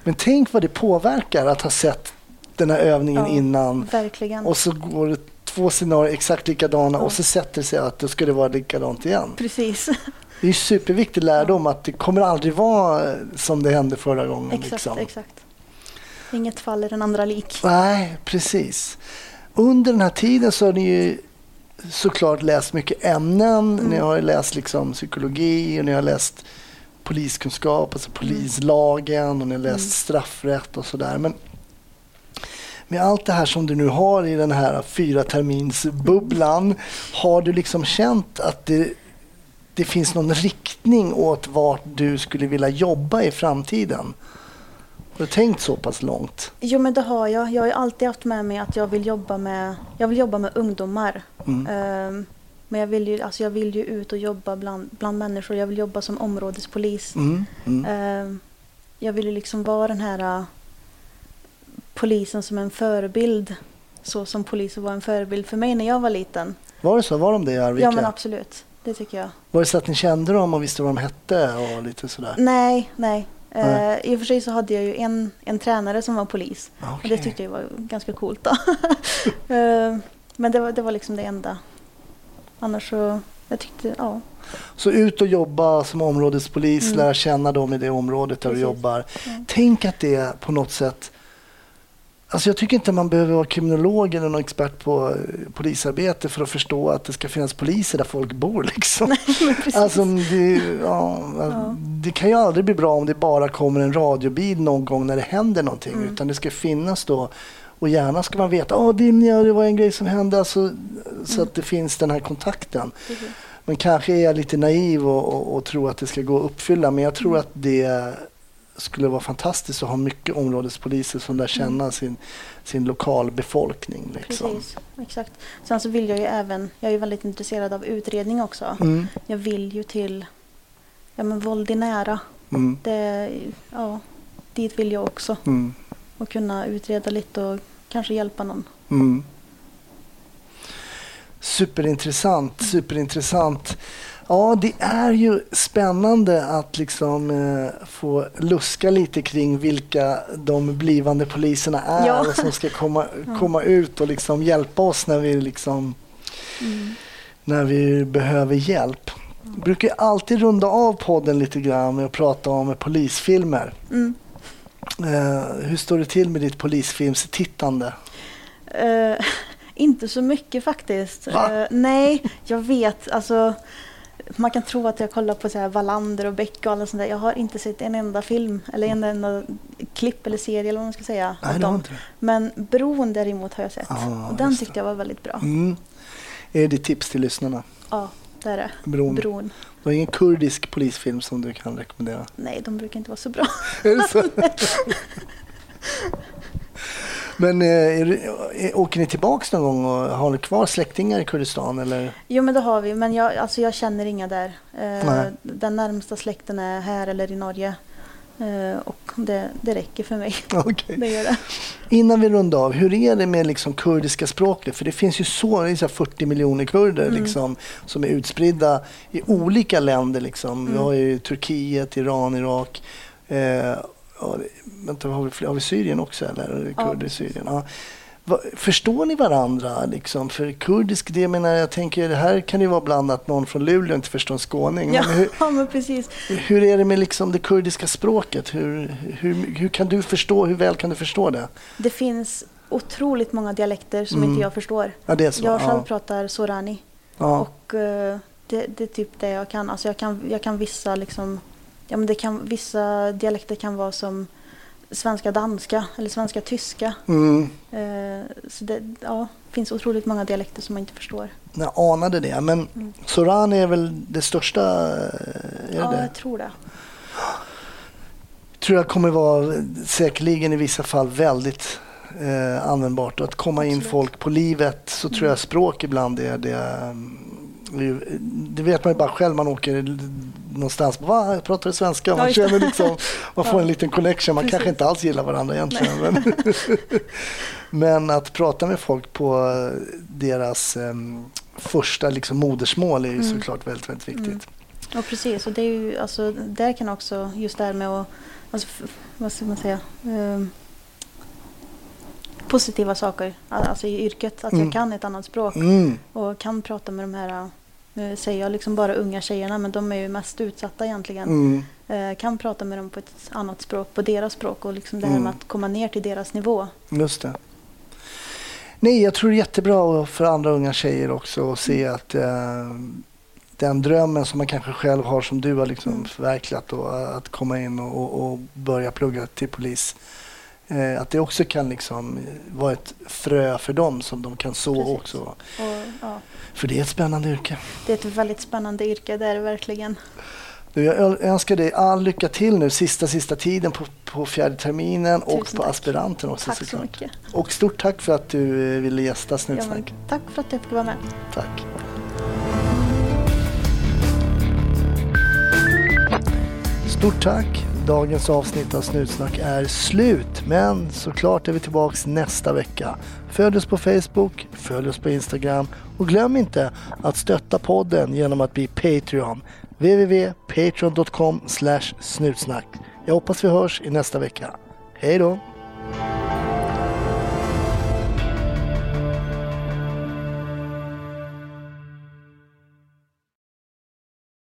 [0.04, 2.12] Men tänk vad det påverkar att ha sett
[2.56, 3.32] den här övningen Ja.
[3.32, 4.46] innan Verkligen.
[4.46, 5.16] och så går det
[5.56, 9.32] två scenarier exakt likadana och så sätter sig att då ska det vara likadant igen.
[9.36, 9.88] Precis.
[10.40, 14.52] Det är superviktig lärdom att det kommer aldrig vara eh, som det hände förra gången.
[14.52, 14.98] exakt, liksom.
[14.98, 15.34] exakt.
[16.32, 17.60] Inget fall är den andra lik.
[17.64, 18.98] Nej, precis.
[19.54, 21.18] Under den här tiden så har ni ju
[21.90, 23.78] såklart läst mycket ämnen.
[23.78, 23.84] Mm.
[23.90, 26.44] Ni har läst liksom psykologi och ni har läst
[27.02, 29.90] poliskunskap, alltså polislagen och ni har läst Mm.
[29.90, 31.18] straffrätt och sådär.
[31.18, 31.34] Men
[32.88, 36.74] med allt det här som du nu har i den här fyra terminsbubblan,
[37.12, 38.92] har du liksom känt att det,
[39.74, 44.14] det finns någon riktning åt vart du skulle vilja jobba i framtiden?
[45.18, 46.52] Har du tänkt så pass långt?
[46.60, 47.52] Jo men det har jag.
[47.52, 50.50] Jag har alltid haft med mig att jag vill jobba med, jag vill jobba med
[50.54, 51.22] ungdomar.
[51.46, 51.66] Mm.
[51.66, 52.26] Ehm,
[52.68, 55.56] men jag vill, ju, alltså jag vill ju ut och jobba bland, bland människor.
[55.56, 57.14] Jag vill jobba som områdespolis.
[57.16, 57.84] Mm, mm.
[57.84, 58.40] Ehm,
[58.98, 60.44] jag vill ju liksom vara den här
[61.96, 63.54] polisen som en förebild.
[64.02, 66.54] Så som polisen var en förebild för mig när jag var liten.
[66.80, 67.16] Var det så?
[67.16, 67.84] Var de det i Arvika?
[67.84, 69.28] Ja men absolut, det tycker jag.
[69.50, 72.34] Var det så att ni kände dem och visste vad de hette och lite sådär?
[72.38, 73.26] Nej, nej.
[73.50, 74.00] Nej.
[74.04, 76.70] I och för sig så hade jag ju en, en tränare som var polis.
[77.02, 78.50] Och det tyckte jag var ganska coolt då.
[79.54, 79.96] Eh,
[80.36, 81.58] men det var, det var liksom det enda.
[82.58, 84.20] Annars så, jag tyckte, ja.
[84.76, 86.96] Så ut och jobba som områdespolis, Mm.
[86.98, 88.62] lära känna dem i det området där du Precis.
[88.62, 89.04] jobbar.
[89.26, 89.44] Mm.
[89.48, 91.10] Tänk att det på något sätt
[92.28, 95.14] Alltså jag tycker inte man behöver vara kriminolog eller någon expert på eh,
[95.54, 98.62] polisarbete för att förstå att det ska finnas poliser där folk bor.
[98.74, 99.16] Liksom.
[99.56, 99.76] precis.
[99.76, 101.74] alltså, det, ja, Ja.
[101.78, 105.16] det kan ju aldrig bli bra om det bara kommer en radiobil någon gång när
[105.16, 105.92] det händer någonting.
[105.92, 106.08] Mm.
[106.08, 107.28] Utan det ska finnas då
[107.78, 110.38] och gärna ska man veta att Dinja, det var en grej som hände.
[110.38, 110.70] Alltså,
[111.24, 111.42] Så Mm.
[111.48, 112.90] att det finns den här kontakten.
[113.08, 113.28] Precis.
[113.64, 116.44] Men kanske är jag lite naiv och, och, och tror att det ska gå att
[116.44, 116.90] uppfylla.
[116.90, 117.40] Men jag tror Mm.
[117.40, 118.14] att det
[118.78, 122.16] skulle vara fantastiskt att ha mycket områdespoliser som lär känna sin,
[122.64, 124.10] sin lokalbefolkning.
[124.14, 124.46] Liksom.
[124.46, 124.58] Mm.
[124.60, 125.32] Precis, exakt.
[125.64, 128.76] Sen så vill jag ju även, jag är ju väldigt intresserad av utredning också.
[128.80, 130.26] Mm, Jag vill ju till
[131.14, 132.18] ja, men våld i nära.
[132.50, 133.30] mm, Det,
[133.70, 134.00] ja,
[134.54, 135.36] dit vill jag också.
[135.46, 135.74] mm,
[136.18, 138.64] Och kunna utreda lite och kanske hjälpa någon.
[138.88, 139.24] mm.
[141.40, 143.76] Superintressant, superintressant.
[144.28, 151.26] Ja, det är ju spännande att liksom eh, få luska lite kring vilka de blivande
[151.26, 152.20] poliserna är Ja.
[152.20, 153.06] och som ska komma,
[153.38, 155.94] komma ut och liksom hjälpa oss när vi liksom
[157.44, 159.10] när vi behöver hjälp.
[159.42, 163.72] Jag brukar alltid runda av podden lite grann med att prata om polisfilmer.
[163.90, 164.14] Mm.
[164.98, 167.92] Eh, hur står det till med ditt polisfilmstittande?
[168.66, 169.24] Eh,
[169.74, 171.28] inte så mycket faktiskt.
[171.28, 173.10] Eh, nej, jag vet.
[173.10, 173.54] Alltså,
[174.36, 177.00] man kan tro att jag kollar på så här Wallander och Beck och alla sånt
[177.00, 177.06] där.
[177.06, 179.42] Jag har inte sett en enda film eller en enda
[179.94, 181.36] klipp eller serie eller vad man ska säga.
[181.42, 181.82] Nej, av har dem.
[182.18, 183.90] Men Bron däremot har jag sett.
[183.90, 185.40] Ah, och den tyckte jag var väldigt bra.
[185.42, 185.76] Mm.
[186.52, 187.62] Är det tips till lyssnarna?
[187.90, 188.08] Ja,
[188.42, 188.70] det är det.
[188.84, 189.14] Bron.
[189.14, 189.44] Bron.
[189.46, 192.26] Det var ingen kurdisk polisfilm som du kan rekommendera?
[192.36, 193.46] Nej, de brukar inte vara så bra.
[193.84, 194.22] Är det så?
[197.36, 198.20] Men eh, är
[198.54, 201.78] är, åker ni tillbaks någon gång och har kvar släktingar i Kurdistan?
[201.78, 202.10] Eller?
[202.28, 202.94] Jo, men det har vi.
[202.94, 204.44] Men jag, alltså, jag känner inga där.
[204.78, 205.30] Eh, Nej.
[205.42, 207.74] den närmsta släkten är här eller i Norge.
[208.38, 210.34] Eh, och det, det räcker för mig.
[210.54, 210.96] Okej.
[210.98, 211.36] Det gör det.
[211.88, 214.76] Innan vi rundar av, hur är det med liksom kurdiska språket?
[214.76, 217.22] För det finns ju så, det så här 40 miljoner kurder Mm.
[217.22, 217.56] liksom,
[217.86, 218.80] som är utspridda
[219.10, 220.20] i olika länder.
[220.20, 220.66] Liksom.
[220.66, 220.84] Vi Mm.
[220.84, 222.82] har ju Turkiet, Iran, Irak.
[223.28, 223.72] Eh,
[224.20, 226.24] ja, det- vänta, har, vi, har vi Syrien också?
[226.24, 226.74] Eller?
[226.76, 227.44] Ja, Kurder i Syrien.
[227.46, 227.62] Ja.
[228.54, 229.84] Förstår ni varandra?
[229.86, 230.28] Liksom?
[230.28, 233.64] För kurdisk, det menar, jag tänker, det här kan ju vara bland att någon från
[233.64, 234.94] Luleå inte förstår en skåning.
[234.94, 236.10] Ja, Men hur, ja, men precis.
[236.28, 238.54] hur är det med liksom det kurdiska språket?
[238.54, 241.48] Hur, hur, hur kan du förstå, hur väl kan du förstå det?
[241.78, 244.30] Det finns otroligt många dialekter som Mm.
[244.30, 244.92] inte jag förstår.
[245.06, 245.44] Ja, det är så.
[245.44, 245.82] Jag själv ja.
[245.82, 246.82] pratar sorani
[247.18, 247.38] Ja.
[247.40, 249.70] och eh, det, det är typ det jag kan.
[249.70, 251.40] Alltså jag kan, jag kan vissa liksom,
[251.88, 254.26] ja men det kan, vissa dialekter kan vara som
[254.90, 256.94] svenska danska eller svenska tyska.
[257.08, 257.42] Mm.
[257.70, 261.28] Eh, så det ja, finns otroligt många dialekter som man inte förstår.
[261.54, 262.40] Jag anade det.
[262.40, 262.92] Men Mm.
[263.06, 264.60] Soran är väl det största?
[264.96, 266.00] eh, Är Ja, det?
[266.00, 266.50] jag tror det.
[268.60, 269.54] tror jag kommer vara
[269.86, 271.80] säkerligen i vissa fall väldigt
[272.20, 273.20] eh, användbart.
[273.20, 273.82] Att komma in Absolut.
[273.84, 273.90] Mm.
[273.90, 276.96] folk på livet så tror jag språk ibland är det.
[277.72, 278.00] Mm,
[278.50, 279.98] Det vet man ju bara själv man åker
[280.54, 281.00] någonstans.
[281.00, 282.16] Va, jag pratar svenska.
[282.16, 282.96] Man känner liksom,
[283.34, 284.34] man får en liten connection.
[284.34, 285.98] Man kanske inte alls gillar varandra egentligen.
[286.00, 286.22] Men,
[287.70, 289.50] men att prata med folk på
[290.08, 291.24] deras em,
[291.56, 293.28] första liksom, modersmål är ju Mm.
[293.38, 294.26] såklart väldigt, väldigt viktigt.
[294.26, 294.40] Mm.
[294.92, 295.46] Ja, precis.
[295.46, 298.06] Och det är ju, alltså, där kan också just det här med att,
[298.50, 298.68] alltså,
[299.18, 300.50] vad ska man säga, ehm,
[302.48, 304.44] positiva saker alltså i yrket.
[304.44, 304.64] Att Mm.
[304.64, 305.98] jag kan ett annat språk Mm.
[306.12, 307.48] och kan prata med de här,
[307.94, 311.28] nu säger jag liksom bara unga tjejerna, men de är ju mest utsatta egentligen.
[311.28, 311.64] Mm.
[312.12, 315.06] Eh, kan prata med dem på ett annat språk, på deras språk och liksom det
[315.06, 315.24] här Mm.
[315.24, 316.66] med att komma ner till deras nivå.
[316.90, 317.32] Just det.
[318.80, 322.24] Nej, jag tror det är jättebra för andra unga tjejer också att se att eh,
[323.56, 326.04] den drömmen som man kanske själv har som du har liksom Mm.
[326.04, 329.96] förverkligat och att komma in och, och börja plugga till polis.
[330.68, 332.18] Eh, att det också kan liksom
[332.52, 334.98] vara ett frö för dem som de kan så Precis.
[334.98, 335.18] också.
[335.18, 335.36] Och,
[336.00, 336.20] ja,
[336.54, 337.58] För det är ett spännande yrke.
[337.86, 339.96] det är ett väldigt spännande yrke, det är det verkligen.
[340.72, 345.22] Du, jag önskar dig all lycka till nu sista, sista tiden på, på fjärde terminen
[345.22, 345.70] och Tusen på tack.
[345.70, 346.82] aspiranten också Tack så såklart.
[346.82, 347.10] mycket.
[347.32, 349.94] Och stort tack för att du eh, ville gästa Ja, Snutsnack.
[350.08, 350.96] tack för att jag fick vara med.
[351.34, 351.66] Tack.
[356.88, 357.64] Stort tack.
[357.86, 360.42] Dagens avsnitt av Snutsnack är slut.
[360.46, 362.98] Men såklart är vi tillbaks nästa vecka.
[363.30, 365.68] Följ oss på Facebook, följ oss på Instagram
[365.98, 366.70] och glöm inte
[367.02, 369.42] att stötta podden genom att bli Patreon.
[369.78, 371.40] www.patreon.com
[372.00, 372.66] snutsnack.
[373.04, 374.50] Jag hoppas vi hörs i nästa vecka.
[374.94, 375.38] Hej då!